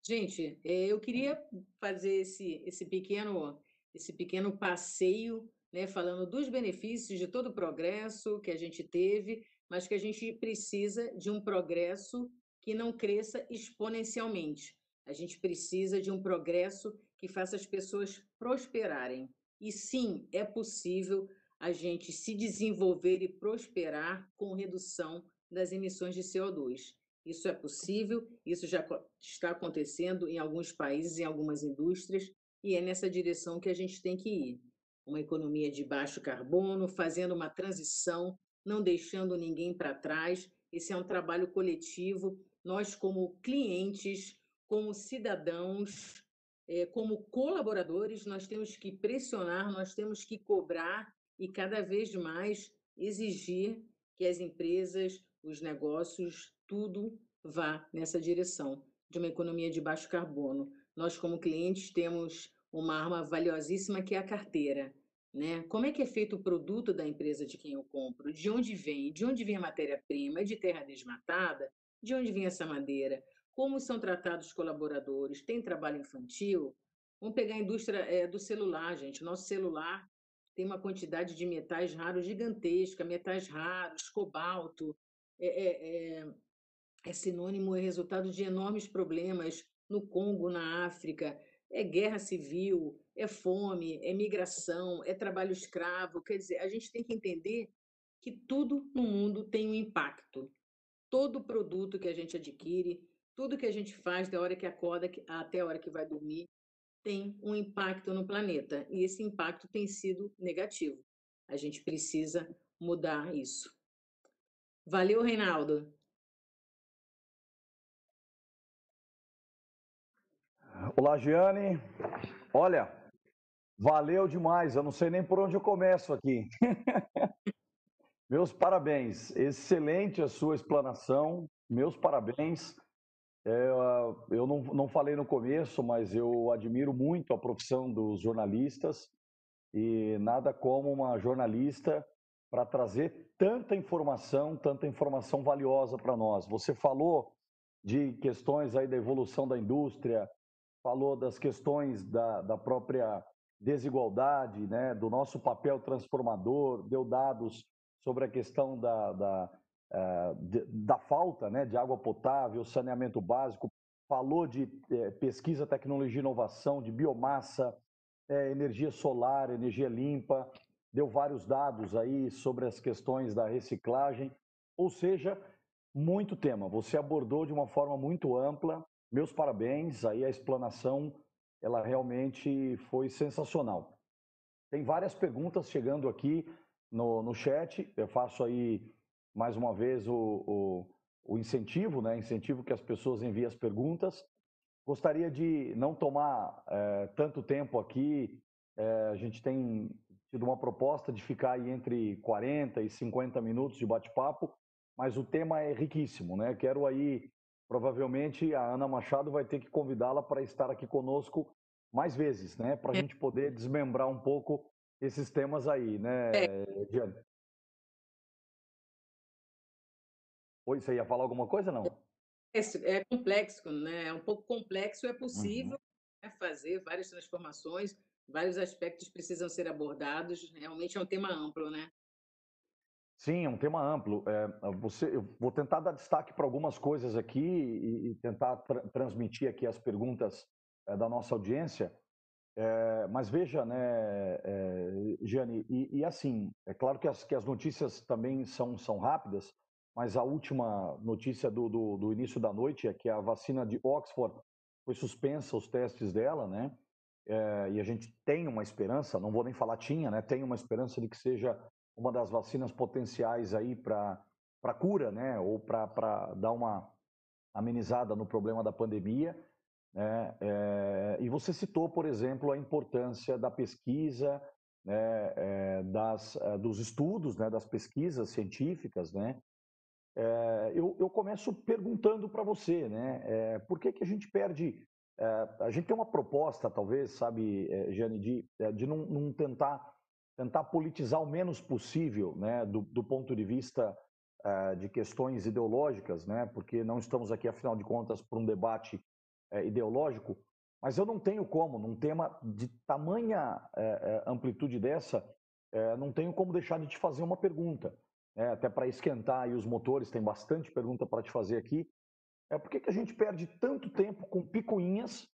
[0.06, 1.40] Gente, é, eu queria
[1.78, 3.61] fazer esse, esse, pequeno,
[3.94, 9.44] esse pequeno passeio, né, falando dos benefícios de todo o progresso que a gente teve,
[9.68, 12.30] mas que a gente precisa de um progresso
[12.61, 14.76] que não cresça exponencialmente.
[15.06, 19.28] A gente precisa de um progresso que faça as pessoas prosperarem.
[19.61, 21.28] E sim, é possível
[21.59, 26.94] a gente se desenvolver e prosperar com redução das emissões de CO2.
[27.30, 28.84] Isso é possível, isso já
[29.20, 32.30] está acontecendo em alguns países, em algumas indústrias,
[32.62, 34.60] e é nessa direção que a gente tem que ir.
[35.06, 40.48] uma economia de baixo carbono, fazendo uma transição, não deixando ninguém para trás.
[40.70, 42.38] Esse é um trabalho coletivo.
[42.62, 44.36] Nós, como clientes,
[44.68, 46.22] como cidadãos,
[46.68, 52.72] é, como colaboradores, nós temos que pressionar, nós temos que cobrar e cada vez mais
[52.96, 53.82] exigir
[54.16, 58.80] que as empresas, os negócios, tudo vá nessa direção
[59.11, 60.72] de uma economia de baixo carbono.
[60.94, 64.94] Nós, como clientes, temos uma arma valiosíssima que é a carteira.
[65.35, 65.64] Né?
[65.64, 68.33] Como é que é feito o produto da empresa de quem eu compro?
[68.33, 69.12] De onde vem?
[69.12, 70.42] De onde vem a matéria-prima?
[70.42, 71.68] É de terra desmatada?
[72.00, 73.20] De onde vem essa madeira?
[73.52, 75.42] Como são tratados os colaboradores?
[75.42, 76.76] Tem trabalho infantil?
[77.20, 79.24] Vamos pegar a indústria é, do celular, gente.
[79.24, 80.09] Nosso celular
[80.54, 84.96] tem uma quantidade de metais raros gigantesca, metais raros, cobalto,
[85.40, 86.35] é, é,
[87.04, 91.38] é, sinônimo, é resultado de enormes problemas no Congo, na África,
[91.70, 96.22] é guerra civil, é fome, é migração, é trabalho escravo.
[96.22, 97.70] Quer dizer, a gente tem que entender
[98.20, 100.50] que tudo no mundo tem um impacto.
[101.08, 103.00] Todo produto que a gente adquire,
[103.34, 106.48] tudo que a gente faz da hora que acorda até a hora que vai dormir,
[107.02, 108.86] tem um impacto no planeta.
[108.90, 111.02] E esse impacto tem sido negativo.
[111.48, 113.72] A gente precisa mudar isso.
[114.86, 115.92] Valeu, Reinaldo.
[120.96, 121.78] Olá, Giane.
[122.54, 122.90] Olha,
[123.78, 124.74] valeu demais.
[124.74, 126.48] Eu não sei nem por onde eu começo aqui.
[128.30, 129.30] Meus parabéns.
[129.36, 131.46] Excelente a sua explanação.
[131.68, 132.74] Meus parabéns.
[133.44, 133.68] É,
[134.30, 139.06] eu não, não falei no começo, mas eu admiro muito a profissão dos jornalistas
[139.74, 142.04] e nada como uma jornalista
[142.50, 146.46] para trazer tanta informação, tanta informação valiosa para nós.
[146.46, 147.34] Você falou
[147.84, 150.28] de questões aí da evolução da indústria,
[150.82, 153.24] falou das questões da, da própria
[153.60, 157.62] desigualdade, né, do nosso papel transformador, deu dados
[158.02, 159.50] sobre a questão da, da,
[160.40, 163.70] de, da falta né, de água potável, saneamento básico,
[164.08, 167.76] falou de eh, pesquisa, tecnologia e inovação, de biomassa,
[168.28, 170.50] eh, energia solar, energia limpa,
[170.92, 174.34] deu vários dados aí sobre as questões da reciclagem,
[174.76, 175.40] ou seja,
[175.94, 176.68] muito tema.
[176.68, 181.12] Você abordou de uma forma muito ampla meus parabéns, aí a explanação,
[181.60, 183.98] ela realmente foi sensacional.
[184.70, 186.46] Tem várias perguntas chegando aqui
[186.90, 188.80] no, no chat, eu faço aí
[189.34, 190.86] mais uma vez o, o,
[191.24, 192.18] o incentivo, né?
[192.18, 194.24] Incentivo que as pessoas enviem as perguntas.
[194.86, 198.40] Gostaria de não tomar é, tanto tempo aqui,
[198.76, 199.90] é, a gente tem
[200.30, 204.52] tido uma proposta de ficar aí entre 40 e 50 minutos de bate-papo,
[204.96, 206.54] mas o tema é riquíssimo, né?
[206.54, 207.30] Quero aí
[207.70, 211.48] provavelmente a Ana Machado vai ter que convidá-la para estar aqui conosco
[211.92, 212.74] mais vezes, né?
[212.74, 213.00] Para a é.
[213.00, 214.68] gente poder desmembrar um pouco
[215.00, 216.85] esses temas aí, né, é.
[216.87, 217.14] Diane?
[220.66, 221.85] Oi, você ia falar alguma coisa, não?
[222.52, 224.09] É, complexo, né?
[224.09, 226.28] É um pouco complexo, é possível uhum.
[226.28, 227.96] né, fazer várias transformações,
[228.28, 231.88] vários aspectos precisam ser abordados, realmente é um tema amplo, né?
[233.20, 234.24] Sim, é um tema amplo.
[234.26, 238.80] É, você, eu vou tentar dar destaque para algumas coisas aqui e, e tentar tra
[238.88, 240.48] transmitir aqui as perguntas
[240.88, 241.94] é, da nossa audiência.
[242.56, 243.76] É, mas veja, né,
[244.42, 248.98] é, Gianni, e, e, assim, é claro que as, que as notícias também são, são
[248.98, 249.54] rápidas,
[249.94, 253.78] mas a última notícia do, do, do início da noite é que a vacina de
[253.83, 254.35] Oxford
[254.87, 256.74] foi suspensa, os testes dela, né?
[257.28, 260.22] É, e a gente tem uma esperança, não vou nem falar tinha, né?
[260.22, 261.54] Tem uma esperança de que seja
[261.96, 266.90] uma das vacinas potenciais aí para cura, né, ou para dar uma
[267.53, 269.37] amenizada no problema da pandemia.
[269.92, 270.37] Né?
[270.40, 274.40] É, e você citou, por exemplo, a importância da pesquisa,
[274.85, 279.12] né, é, das, é, dos estudos, né, das pesquisas científicas.
[279.12, 279.40] Né?
[280.16, 284.87] É, eu, eu começo perguntando para você, né, por que, que a gente perde...
[285.59, 289.95] A gente tem uma proposta, talvez, sabe, Jane, de, de não, não tentar
[290.41, 293.95] tentar politizar o menos possível, né, do, do ponto de vista
[294.43, 298.97] uh, de questões ideológicas, né, porque não estamos aqui, afinal de contas, para um debate
[299.53, 300.38] uh, ideológico,
[300.82, 305.22] mas eu não tenho como, num tema de tamanha uh, amplitude dessa,
[305.99, 307.97] não tenho como deixar de te fazer uma pergunta,
[308.34, 311.88] né, até para esquentar aí os motores, tem bastante pergunta para te fazer aqui.
[312.51, 315.28] É por que, que a gente perde tanto tempo com picuinhas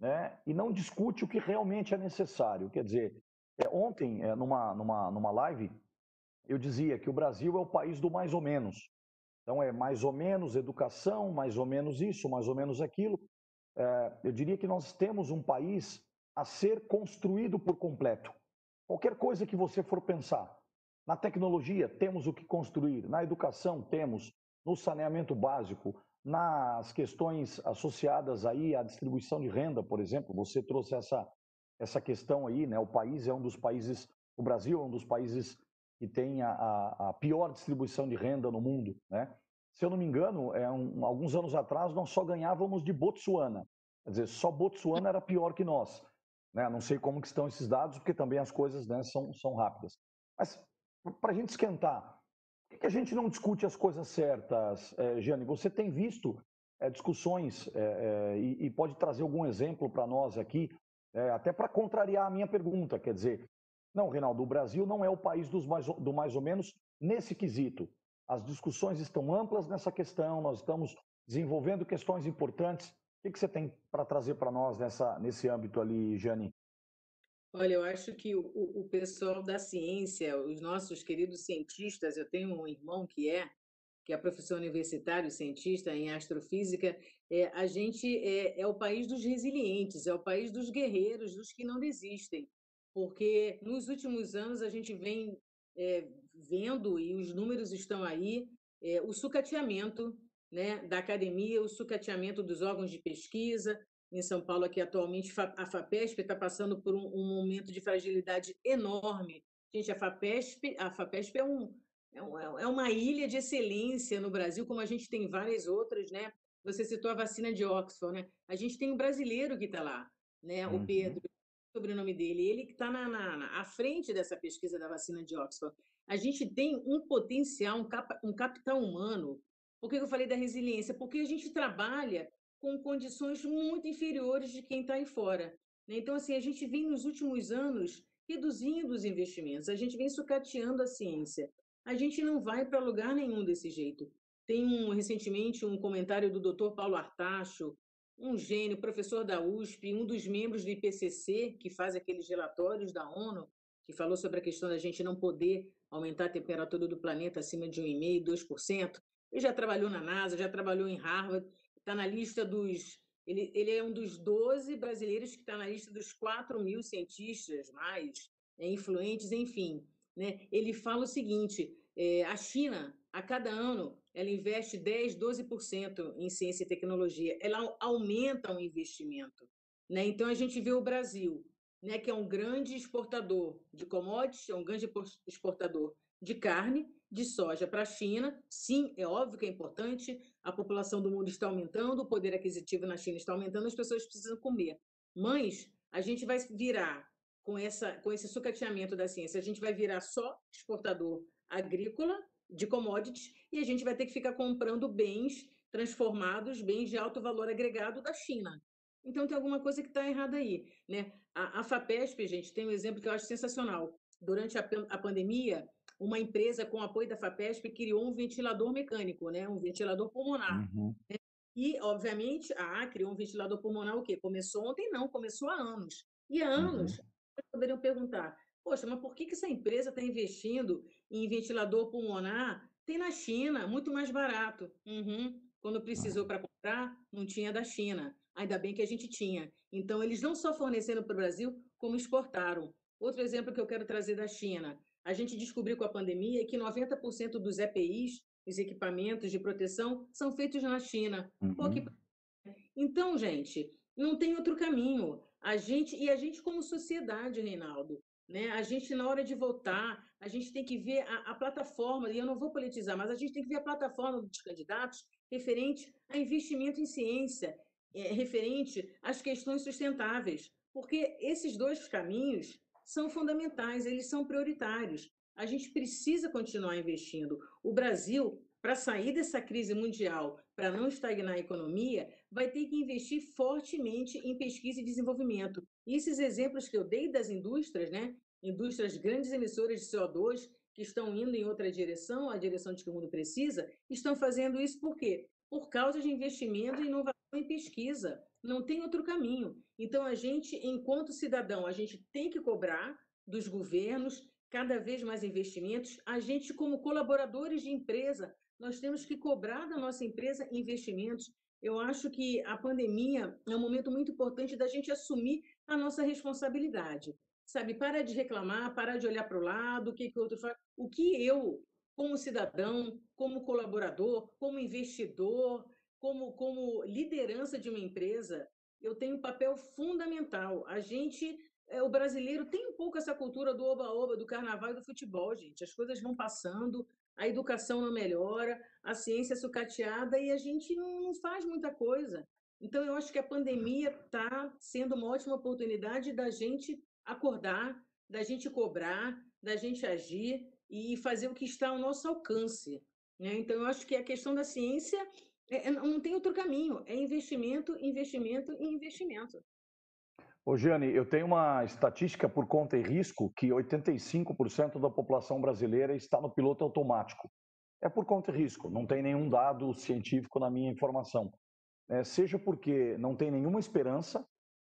[0.00, 2.68] né, e não discute o que realmente é necessário?
[2.70, 3.22] Quer dizer,
[3.58, 5.70] é, ontem, é, numa, numa, numa live,
[6.46, 8.90] eu dizia que o Brasil é o país do mais ou menos.
[9.42, 13.20] Então, é mais ou menos educação, mais ou menos isso, mais ou menos aquilo.
[13.76, 16.02] É, eu diria que nós temos um país
[16.36, 18.32] a ser construído por completo.
[18.86, 20.56] Qualquer coisa que você for pensar,
[21.06, 24.32] na tecnologia temos o que construir, na educação temos,
[24.64, 30.94] no saneamento básico, nas questões associadas aí à distribuição de renda, por exemplo, você trouxe
[30.94, 31.26] essa,
[31.78, 32.78] essa questão aí, né?
[32.78, 35.58] O país é um dos países, o Brasil é um dos países
[35.98, 39.32] que tem a, a, a pior distribuição de renda no mundo, né?
[39.74, 43.66] Se eu não me engano, é um, alguns anos atrás nós só ganhávamos de Botsuana,
[44.04, 46.04] quer dizer, só Botsuana era pior que nós,
[46.52, 46.68] né?
[46.68, 49.98] Não sei como que estão esses dados, porque também as coisas né, são, são rápidas.
[50.36, 50.60] Mas
[51.20, 52.18] para a gente esquentar,
[52.68, 55.44] por que a gente não discute as coisas certas, é, Jane?
[55.44, 56.38] Você tem visto
[56.80, 60.70] é, discussões é, é, e, e, pode trazer algum exemplo para nós aqui,
[61.14, 62.98] é, até para contrariar a minha pergunta.
[62.98, 63.48] Quer dizer,
[63.94, 67.34] não, Reinaldo, o Brasil não é o país dos mais, do mais ou menos nesse
[67.34, 67.88] quesito.
[68.26, 70.94] As discussões estão amplas nessa questão, nós estamos
[71.26, 72.88] desenvolvendo questões importantes.
[72.88, 76.54] O que, que você tem para trazer para nós nessa, nesse âmbito ali, Jane?
[77.54, 82.54] Olha, eu acho que o, o pessoal da ciência, os nossos queridos cientistas, eu tenho
[82.54, 83.50] um irmão que é,
[84.08, 86.98] que é professor universitário, cientista em astrofísica,
[87.30, 91.52] é, a gente é, é o país dos resilientes, é o país dos guerreiros, dos
[91.52, 92.48] que não desistem,
[92.94, 95.38] porque nos últimos anos a gente vem
[95.76, 98.48] é, vendo, e os números estão aí,
[98.80, 100.18] é, o sucateamento
[100.50, 103.78] né, da academia, o sucateamento dos órgãos de pesquisa,
[104.10, 108.56] em São Paulo, aqui atualmente, a FAPESP está passando por um, um, momento de fragilidade
[108.64, 109.44] enorme.
[109.74, 111.70] Gente, a FAPESP, a FAPESP é, um,
[112.18, 116.10] é, um, é uma ilha de excelência no Brasil, como a gente tem várias outras,
[116.10, 116.32] né?
[116.64, 118.28] Você citou a vacina de Oxford, né?
[118.48, 120.10] A gente tem um brasileiro que está lá,
[120.42, 120.66] né?
[120.66, 120.82] Uhum.
[120.82, 124.78] O Pedro, o sobrenome dele, ele que está na, na, na, à frente dessa pesquisa
[124.78, 125.74] da vacina de Oxford.
[126.08, 129.40] A gente tem um potencial, um, cap, um capital humano.
[129.80, 130.94] Por que eu falei da resiliência?
[130.94, 135.54] Porque a gente trabalha com condições muito inferiores de quem está aí fora.
[135.86, 135.98] Né?
[135.98, 140.82] Então, assim, a gente vem nos últimos anos reduzindo os investimentos, a gente vem sucateando
[140.82, 141.50] a ciência.
[141.84, 144.10] A gente não vai para lugar nenhum desse jeito.
[144.46, 146.70] Tem um, recentemente um comentário do Dr.
[146.74, 147.76] Paulo Artacho,
[148.18, 153.08] um gênio, professor da USP, um dos membros do IPCC, que faz aqueles relatórios da
[153.08, 153.48] ONU,
[153.86, 157.68] que falou sobre a questão da gente não poder aumentar a temperatura do planeta acima
[157.68, 159.02] de 1,5%, 2%.
[159.30, 163.00] Ele já trabalhou na NASA, já trabalhou em Harvard, está na lista dos.
[163.26, 167.70] Ele, ele é um dos 12 brasileiros que está na lista dos 4 mil cientistas
[167.72, 169.86] mais é, influentes, enfim.
[170.18, 170.40] Né?
[170.50, 176.28] Ele fala o seguinte: é, a China, a cada ano, ela investe 10, 12% em
[176.28, 177.38] ciência e tecnologia.
[177.40, 179.48] Ela aumenta o investimento.
[179.88, 180.08] Né?
[180.08, 181.46] Então, a gente vê o Brasil,
[181.80, 184.90] né, que é um grande exportador de commodities, é um grande
[185.24, 188.36] exportador de carne, de soja para a China.
[188.50, 192.86] Sim, é óbvio que é importante, a população do mundo está aumentando, o poder aquisitivo
[192.86, 194.78] na China está aumentando, as pessoas precisam comer.
[195.14, 197.07] Mas a gente vai virar,
[197.48, 202.14] com, essa, com esse sucateamento da ciência, a gente vai virar só exportador agrícola
[202.50, 207.22] de commodities e a gente vai ter que ficar comprando bens transformados, bens de alto
[207.22, 208.62] valor agregado da China.
[209.02, 210.66] Então tem alguma coisa que está errada aí.
[210.86, 211.10] Né?
[211.34, 213.98] A, a FAPESP, gente, tem um exemplo que eu acho sensacional.
[214.20, 215.66] Durante a, a pandemia,
[215.98, 219.48] uma empresa com apoio da FAPESP criou um ventilador mecânico, né?
[219.48, 220.68] um ventilador pulmonar.
[220.74, 220.94] Uhum.
[221.08, 221.16] Né?
[221.56, 224.18] E, obviamente, ah, criou um ventilador pulmonar o quê?
[224.18, 224.90] Começou ontem?
[224.90, 226.06] Não, começou há anos.
[226.28, 227.04] E há anos, uhum.
[227.52, 232.68] Poderiam perguntar, poxa, mas por que, que essa empresa está investindo em ventilador pulmonar?
[232.84, 234.70] Tem na China, muito mais barato.
[234.86, 235.40] Uhum.
[235.60, 238.16] Quando precisou para comprar, não tinha da China.
[238.34, 239.52] Ainda bem que a gente tinha.
[239.72, 242.72] Então, eles não só forneceram para o Brasil, como exportaram.
[242.98, 246.58] Outro exemplo que eu quero trazer da China a gente descobriu com a pandemia que
[246.58, 251.32] 90% dos EPIs, os equipamentos de proteção, são feitos na China.
[251.40, 251.56] Uhum.
[252.76, 255.22] Então, gente, não tem outro caminho.
[255.40, 258.50] A gente e a gente como sociedade, Reinaldo, né?
[258.50, 262.10] A gente na hora de votar, a gente tem que ver a, a plataforma.
[262.10, 265.04] E eu não vou politizar, mas a gente tem que ver a plataforma dos candidatos
[265.30, 267.58] referente a investimento em ciência,
[267.94, 275.10] é, referente às questões sustentáveis, porque esses dois caminhos são fundamentais, eles são prioritários.
[275.36, 277.38] A gente precisa continuar investindo.
[277.62, 282.76] O Brasil, para sair dessa crise mundial, para não estagnar a economia, vai ter que
[282.76, 285.62] investir fortemente em pesquisa e desenvolvimento.
[285.86, 288.14] E esses exemplos que eu dei das indústrias, né?
[288.42, 292.90] indústrias grandes emissoras de CO2, que estão indo em outra direção, a direção de que
[292.90, 295.28] o mundo precisa, estão fazendo isso por quê?
[295.50, 298.22] Por causa de investimento e inovação em pesquisa.
[298.42, 299.60] Não tem outro caminho.
[299.78, 305.24] Então, a gente, enquanto cidadão, a gente tem que cobrar dos governos cada vez mais
[305.24, 305.98] investimentos.
[306.06, 311.32] A gente, como colaboradores de empresa, nós temos que cobrar da nossa empresa investimentos.
[311.62, 316.02] Eu acho que a pandemia é um momento muito importante da gente assumir a nossa
[316.02, 317.14] responsabilidade.
[317.44, 320.38] sabe, para de reclamar, para de olhar para o lado, o que, que o outro
[320.38, 320.54] faz.
[320.76, 321.64] O que eu,
[321.96, 325.64] como cidadão, como colaborador, como investidor,
[325.98, 328.46] como, como liderança de uma empresa,
[328.80, 330.64] eu tenho um papel fundamental.
[330.66, 331.38] A gente,
[331.68, 335.34] é, o brasileiro tem um pouco essa cultura do oba-oba, do carnaval e do futebol,
[335.34, 335.64] gente.
[335.64, 336.86] As coisas vão passando,
[337.18, 342.26] a educação não melhora, a ciência é sucateada e a gente não, faz muita coisa.
[342.60, 347.76] Então, eu acho que a pandemia está sendo uma ótima oportunidade da gente acordar,
[348.08, 352.82] da gente cobrar, da gente agir e fazer o que está ao nosso alcance.
[353.18, 353.34] Né?
[353.34, 354.98] Então, eu acho que a questão da ciência
[355.50, 359.42] é, é, não tem outro caminho, é investimento, investimento e investimento.
[360.48, 365.94] Ô, Giane, eu tenho uma estatística por conta e risco que 85% da população brasileira
[365.94, 367.30] está no piloto automático.
[367.82, 371.30] É por conta e risco, não tem nenhum dado científico na minha informação.
[371.90, 374.26] É, seja porque não tem nenhuma esperança,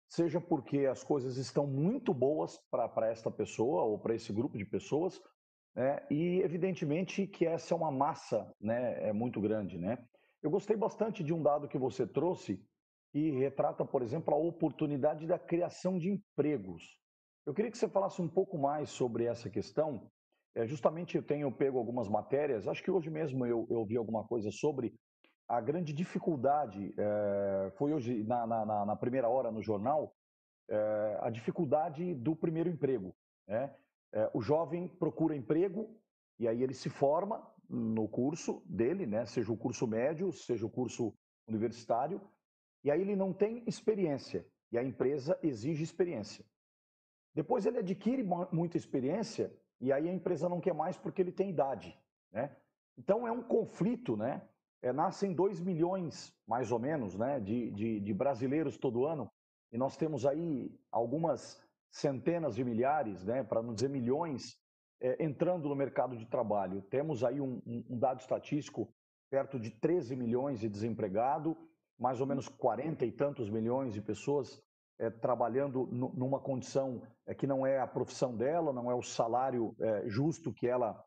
[0.09, 4.65] seja porque as coisas estão muito boas para esta pessoa ou para esse grupo de
[4.65, 5.23] pessoas,
[5.77, 6.05] né?
[6.11, 9.79] e evidentemente que essa é uma massa né, é muito grande.
[9.79, 9.97] Né?
[10.43, 12.61] Eu gostei bastante de um dado que você trouxe,
[13.11, 16.99] que retrata, por exemplo, a oportunidade da criação de empregos.
[17.47, 20.11] Eu queria que você falasse um pouco mais sobre essa questão.
[20.55, 24.25] É, justamente eu tenho pego algumas matérias, acho que hoje mesmo eu, eu vi alguma
[24.25, 24.95] coisa sobre
[25.49, 30.15] a grande dificuldade, é, foi hoje na, na, na, primeira hora no jornal,
[30.69, 33.15] é, a dificuldade do primeiro emprego.
[33.47, 33.75] Né?
[34.13, 35.99] É, o jovem procura emprego
[36.39, 39.25] e aí ele se forma no curso dele, né?
[39.25, 41.15] seja o curso médio, seja o curso
[41.49, 42.21] universitário,
[42.85, 46.45] e aí ele não tem experiência e a empresa exige experiência.
[47.35, 51.51] Depois ele adquire muita experiência e aí a empresa não quer mais porque ele tem
[51.51, 51.99] idade.
[52.33, 52.55] Né?
[52.97, 54.43] Então é um conflito, né?
[54.83, 59.31] é, nascem 2 milhões, mais ou menos, né, de, de, de, brasileiros todo ano,
[59.73, 61.61] e nós temos aí algumas
[61.91, 64.57] centenas de milhares, né, para não dizer milhões,
[65.01, 66.83] é, entrando no mercado de trabalho.
[66.83, 68.89] Temos aí um, um, dado estatístico
[69.31, 71.57] perto de 13 milhões de desempregado,
[71.99, 74.63] mais ou menos 40 e tantos milhões de pessoas
[74.99, 79.75] é, trabalhando numa condição é, que não é a profissão dela, não é o salário
[79.81, 81.03] é, justo que ela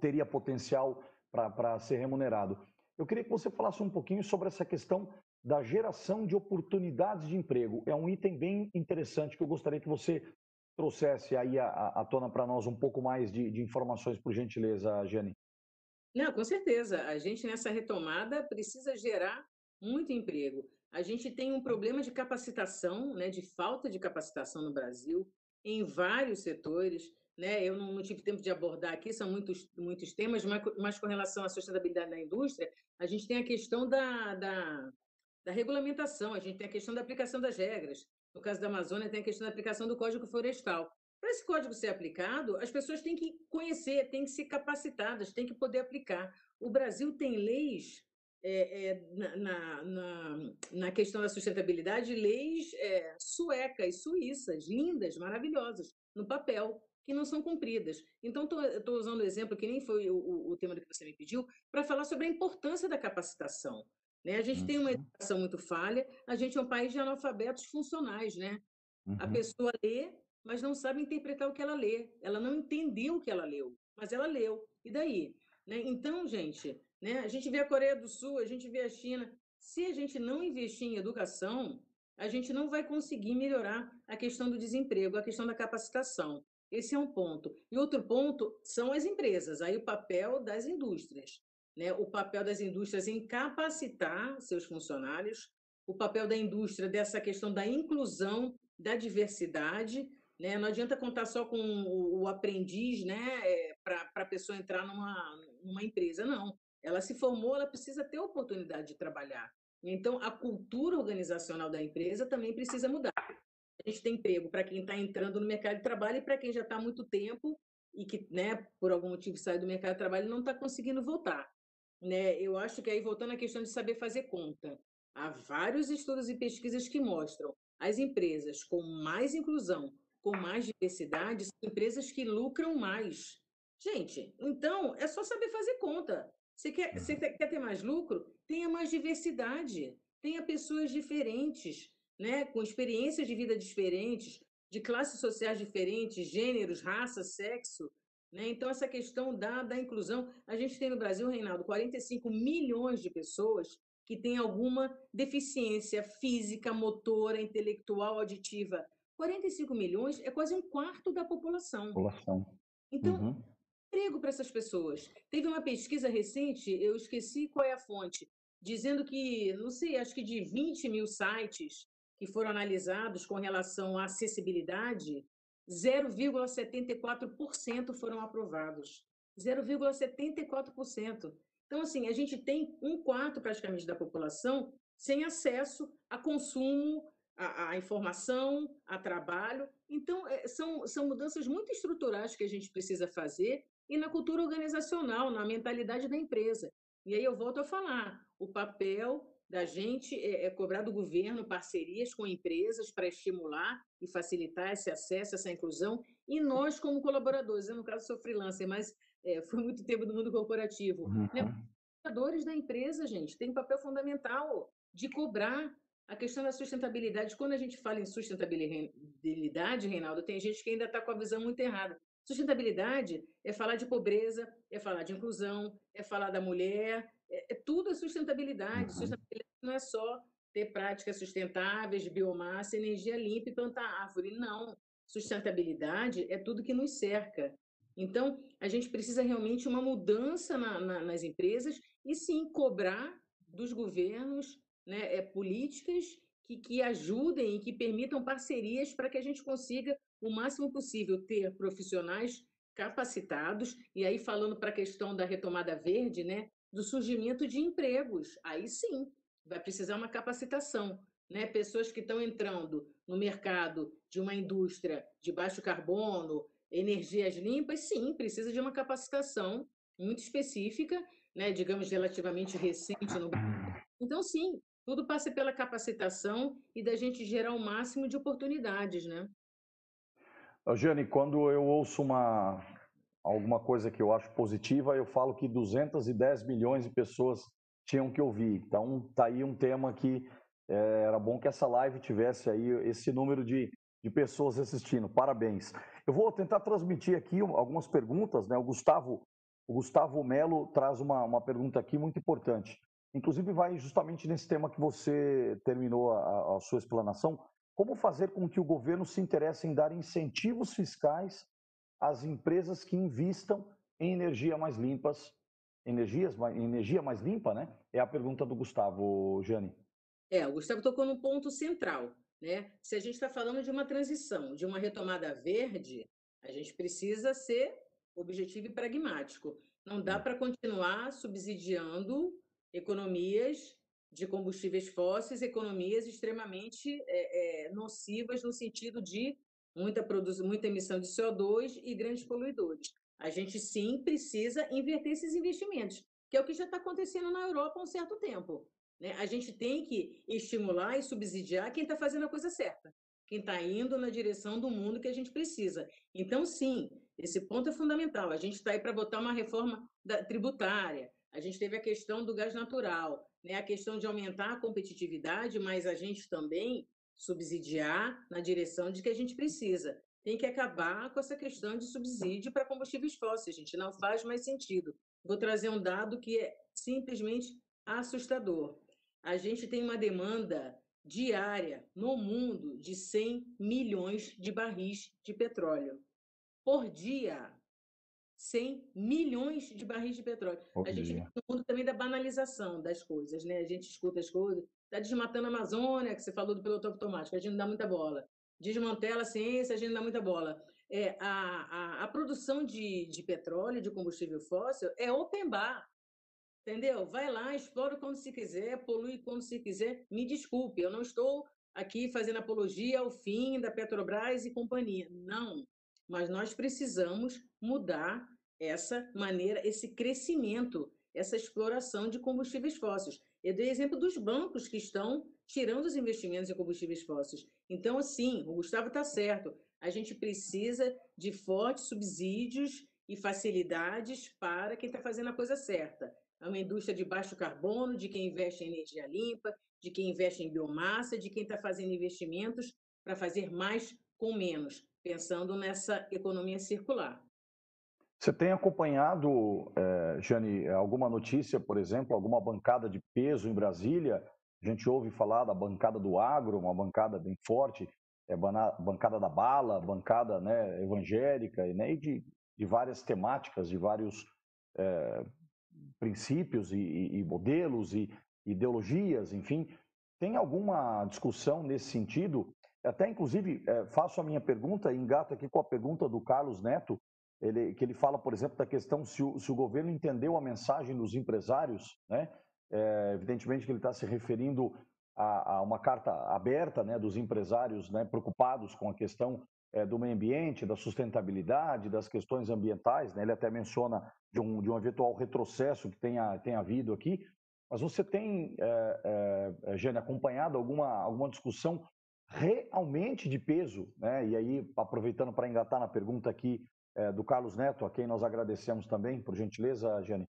[0.00, 1.02] teria potencial
[1.32, 2.58] para ser remunerado.
[2.98, 5.08] Eu queria que você falasse um pouquinho sobre essa questão
[5.42, 7.82] da geração de oportunidades de emprego.
[7.86, 10.22] É um item bem interessante que eu gostaria que você
[10.76, 15.36] trouxesse aí à, tona para nós um pouco mais de, de informações, por gentileza, Jane.
[16.14, 17.02] Não, com certeza.
[17.06, 19.46] A gente nessa retomada precisa gerar
[19.80, 20.68] muito emprego.
[20.92, 25.30] A gente tem um problema de capacitação, né, de falta de capacitação no Brasil,
[25.64, 27.64] em vários setores né?
[27.64, 31.06] Eu não, não, tive tempo de abordar aqui, são muitos, muitos temas, mas, mas, com
[31.06, 34.92] relação à sustentabilidade da indústria, a gente tem a questão da, da,
[35.46, 38.06] da, regulamentação, a gente tem a questão da aplicação das regras.
[38.34, 40.94] No caso da Amazônia, tem a questão da aplicação do Código Florestal.
[41.18, 45.46] Para esse código ser aplicado, as pessoas têm que conhecer, têm que ser capacitadas, têm
[45.46, 46.34] que poder aplicar.
[46.58, 48.04] O Brasil tem leis
[48.42, 56.26] é, é, na, na, na, questão da sustentabilidade, leis é, suecas, suíças, lindas, maravilhosas, no
[56.26, 58.02] papel que não são cumpridas.
[58.22, 61.46] Então, estou usando o exemplo, que nem foi o, o, tema que você me pediu,
[61.70, 63.84] para falar sobre a importância da capacitação.
[64.24, 64.36] Né?
[64.36, 64.66] A gente uhum.
[64.66, 64.94] tem uma uhum.
[64.94, 68.36] educação muito falha, a gente é um país de analfabetos funcionais.
[68.36, 68.60] Né?
[69.06, 69.16] Uhum.
[69.18, 70.12] A pessoa lê,
[70.44, 72.10] mas não sabe interpretar o que ela lê.
[72.22, 74.64] Ela não entendeu o que ela leu, mas ela leu.
[74.84, 75.34] E daí?
[75.66, 75.80] Né?
[75.80, 77.20] Então, gente, né?
[77.20, 79.32] a gente vê a Coreia do Sul, a gente vê a China.
[79.58, 81.82] Se a gente não investir em educação,
[82.16, 86.44] a gente não vai conseguir melhorar a questão do desemprego, a questão da capacitação.
[86.70, 87.54] Esse é um ponto.
[87.70, 91.42] E outro ponto são as empresas, aí o papel das indústrias.
[91.76, 91.92] Né?
[91.92, 95.50] O papel das indústrias em capacitar seus funcionários,
[95.86, 100.08] o papel da indústria dessa questão da inclusão, da diversidade.
[100.38, 100.58] Né?
[100.58, 103.40] Não adianta contar só com o, aprendiz né?
[103.44, 105.14] É, para a pessoa entrar numa,
[105.62, 106.56] numa empresa, não.
[106.82, 109.52] Ela se formou, ela precisa ter oportunidade de trabalhar.
[109.82, 113.12] Então, a cultura organizacional da empresa também precisa mudar
[113.86, 116.52] a gente tem emprego para quem está entrando no mercado de trabalho e para quem
[116.52, 117.58] já está há muito tempo
[117.94, 121.02] e que, né, por algum motivo sai do mercado de trabalho e não está conseguindo
[121.02, 121.50] voltar.
[122.00, 122.40] Né?
[122.40, 124.78] Eu acho que aí, voltando à questão de saber fazer conta,
[125.14, 131.44] há vários estudos e pesquisas que mostram as empresas com mais inclusão, com mais diversidade,
[131.44, 133.40] são empresas que lucram mais.
[133.82, 136.30] Gente, então é só saber fazer conta.
[136.60, 137.20] Você quer, você uhum.
[137.20, 138.26] quer ter mais lucro?
[138.46, 145.58] Tenha mais diversidade, tenha pessoas diferentes, né, com experiências de vida diferentes, de classes sociais
[145.58, 147.90] diferentes, gêneros, raça, sexo.
[148.30, 148.46] Né?
[148.48, 153.08] Então, essa questão da, da inclusão, a gente tem no Brasil, Reinaldo, 45 milhões de
[153.08, 158.86] pessoas que têm alguma deficiência física, motora, intelectual, auditiva.
[159.16, 161.86] 45 milhões é quase um quarto da população.
[161.94, 162.44] População.
[162.92, 163.42] Então, uhum.
[163.90, 165.10] Emprego para essas pessoas.
[165.28, 168.30] Teve uma pesquisa recente, eu esqueci qual é a fonte,
[168.62, 173.98] dizendo que, não sei, acho que de 20 mil sites que foram analisados com relação
[173.98, 175.26] à acessibilidade,
[175.68, 179.04] 0,74% foram aprovados.
[179.38, 181.34] 0,74%.
[181.66, 187.70] Então, assim, a gente tem um quarto praticamente da população sem acesso a consumo, a,
[187.70, 189.68] a informação, a trabalho.
[189.88, 194.42] Então, é, são, são mudanças muito estruturais que a gente precisa fazer e na cultura
[194.42, 196.72] organizacional, na mentalidade da empresa.
[197.04, 201.44] E aí eu volto a falar, o papel da gente é, é cobrar do governo
[201.44, 207.68] parcerias com empresas para estimular e facilitar esse acesso, essa inclusão, e nós como colaboradores,
[207.68, 211.28] eu no caso sou freelancer, mas é, foi muito tempo no mundo corporativo, uhum.
[211.34, 211.52] né?
[212.02, 215.74] Colaboradores da empresa, gente, tem um papel fundamental de cobrar
[216.06, 217.36] a questão da sustentabilidade.
[217.36, 221.40] Quando a gente fala em sustentabilidade, Reinaldo, tem gente que ainda está com a visão
[221.40, 222.00] muito errada.
[222.24, 227.54] Sustentabilidade é falar de pobreza, é falar de inclusão, é falar da mulher, é, é
[227.54, 228.92] tudo é sustentabilidade.
[228.92, 229.00] Uhum.
[229.00, 234.36] Sustentabilidade não é só ter práticas sustentáveis biomassa, energia limpa e plantar árvore.
[234.36, 234.76] Não.
[235.06, 237.54] Sustentabilidade é tudo que nos cerca.
[237.96, 243.18] Então, a gente precisa realmente uma mudança na, na, nas empresas e sim cobrar
[243.48, 246.04] dos governos né, é, políticas
[246.46, 251.20] que, que ajudem e que permitam parcerias para que a gente consiga, o máximo possível,
[251.22, 252.44] ter profissionais
[252.74, 258.38] capacitados, e aí falando para a questão da retomada verde, né, do surgimento de empregos.
[258.42, 259.10] Aí sim,
[259.44, 261.00] vai precisar uma capacitação.
[261.28, 261.46] Né?
[261.46, 268.14] Pessoas que estão entrando no mercado de uma indústria de baixo carbono, energias limpas, sim,
[268.14, 269.68] precisa de uma capacitação
[269.98, 271.02] muito específica,
[271.34, 271.52] né?
[271.52, 273.30] digamos, relativamente recente no
[274.00, 279.28] Então, sim, tudo passa pela capacitação e da gente gerar o máximo de oportunidades, né?
[280.74, 282.60] Jane, quando eu ouço uma,
[283.24, 287.40] alguma coisa que eu acho positiva, eu falo que 210 milhões de pessoas
[287.86, 288.62] tinham que ouvir.
[288.66, 290.28] Então, tá aí um tema que
[290.68, 293.70] é, era bom que essa live tivesse aí esse número de,
[294.02, 295.08] de pessoas assistindo.
[295.08, 295.72] Parabéns.
[296.06, 298.56] Eu vou tentar transmitir aqui algumas perguntas, né?
[298.56, 299.26] O Gustavo,
[299.66, 302.78] o Gustavo Melo traz uma, uma pergunta aqui muito importante.
[303.12, 307.38] Inclusive, vai justamente nesse tema que você terminou a, a sua explanação.
[307.74, 311.48] Como fazer com que o governo se interesse em dar incentivos fiscais
[312.00, 313.66] as empresas que investam
[313.98, 315.34] em energia mais limpas,
[315.84, 317.68] energias, energia mais limpa, né?
[317.92, 319.74] É a pergunta do Gustavo, Jane.
[320.30, 322.72] É, o Gustavo tocou no ponto central, né?
[322.82, 326.08] Se a gente está falando de uma transição, de uma retomada verde,
[326.42, 327.76] a gente precisa ser
[328.16, 329.60] objetivo e pragmático.
[329.84, 332.38] Não dá para continuar subsidiando
[332.72, 333.76] economias
[334.12, 339.38] de combustíveis fósseis, economias extremamente é, é, nocivas no sentido de
[339.74, 340.06] muita,
[340.42, 342.92] muita emissão de CO2 e grandes poluidores.
[343.18, 347.46] A gente sim precisa inverter esses investimentos, que é o que já está acontecendo na
[347.46, 348.66] Europa há um certo tempo.
[348.98, 349.12] Né?
[349.18, 352.92] A gente tem que estimular e subsidiar quem está fazendo a coisa certa,
[353.26, 355.88] quem está indo na direção do mundo que a gente precisa.
[356.14, 358.30] Então, sim, esse ponto é fundamental.
[358.30, 362.24] A gente está aí para votar uma reforma da, tributária, a gente teve a questão
[362.24, 363.54] do gás natural, né?
[363.54, 369.08] a questão de aumentar a competitividade, mas a gente também subsidiar na direção de que
[369.08, 370.00] a gente precisa.
[370.22, 373.76] Tem que acabar com essa questão de subsídio para combustíveis fósseis, gente.
[373.76, 374.94] Não faz mais sentido.
[375.24, 377.48] Vou trazer um dado que é simplesmente
[377.84, 378.78] assustador.
[379.22, 386.00] A gente tem uma demanda diária no mundo de 100 milhões de barris de petróleo
[386.64, 387.52] por dia.
[388.40, 390.58] 100 milhões de barris de petróleo.
[390.74, 393.58] A gente no mundo também da banalização das coisas, né?
[393.58, 397.36] A gente escuta as coisas, está desmatando a Amazônia, que você falou do piloto automático,
[397.36, 398.26] a gente não dá muita bola.
[398.58, 400.58] Desmantela a ciência, a gente não dá muita bola.
[400.88, 405.86] É, a, a, a produção de, de petróleo, de combustível fóssil, é open bar.
[406.66, 407.04] Entendeu?
[407.06, 410.06] Vai lá, explora quando se quiser, polui quando se quiser.
[410.10, 415.08] Me desculpe, eu não estou aqui fazendo apologia ao fim da Petrobras e companhia.
[415.10, 415.66] Não.
[416.10, 423.20] Mas nós precisamos mudar essa maneira, esse crescimento, essa exploração de combustíveis fósseis.
[423.44, 427.46] Eu dei exemplo dos bancos que estão tirando os investimentos em combustíveis fósseis.
[427.68, 429.54] Então, assim, o Gustavo está certo.
[429.80, 436.12] A gente precisa de fortes subsídios e facilidades para quem está fazendo a coisa certa.
[436.40, 440.42] É uma indústria de baixo carbono, de quem investe em energia limpa, de quem investe
[440.42, 446.58] em biomassa, de quem está fazendo investimentos para fazer mais com menos, pensando nessa economia
[446.58, 447.22] circular.
[448.18, 454.22] Você tem acompanhado, é, Jane, alguma notícia, por exemplo, alguma bancada de peso em Brasília?
[472.84, 476.62] Até, inclusive, é, faço a minha pergunta e engato aqui com a pergunta do Carlos
[476.62, 476.98] Neto,
[477.40, 480.40] ele, que ele fala, por exemplo, da questão se o, se o governo entendeu a
[480.40, 482.28] mensagem dos empresários, né?
[482.72, 484.72] É, evidentemente que ele está se referindo
[485.16, 489.98] a, a, uma carta aberta né, dos empresários né, preocupados com a questão é, do
[489.98, 493.14] meio ambiente, da sustentabilidade, das questões ambientais.
[493.14, 493.22] Né?
[493.22, 497.26] Ele até menciona de um, de um eventual retrocesso que tenha, tenha havido aqui.
[497.70, 501.84] Mas você tem, é, é, Jane, acompanhado alguma, alguma discussão
[502.30, 503.92] realmente de peso?
[503.98, 504.28] Né?
[504.28, 506.64] E aí, aproveitando para engatar na pergunta aqui
[506.94, 510.24] é, do Carlos Neto, a quem nós agradecemos também, por gentileza, Jane.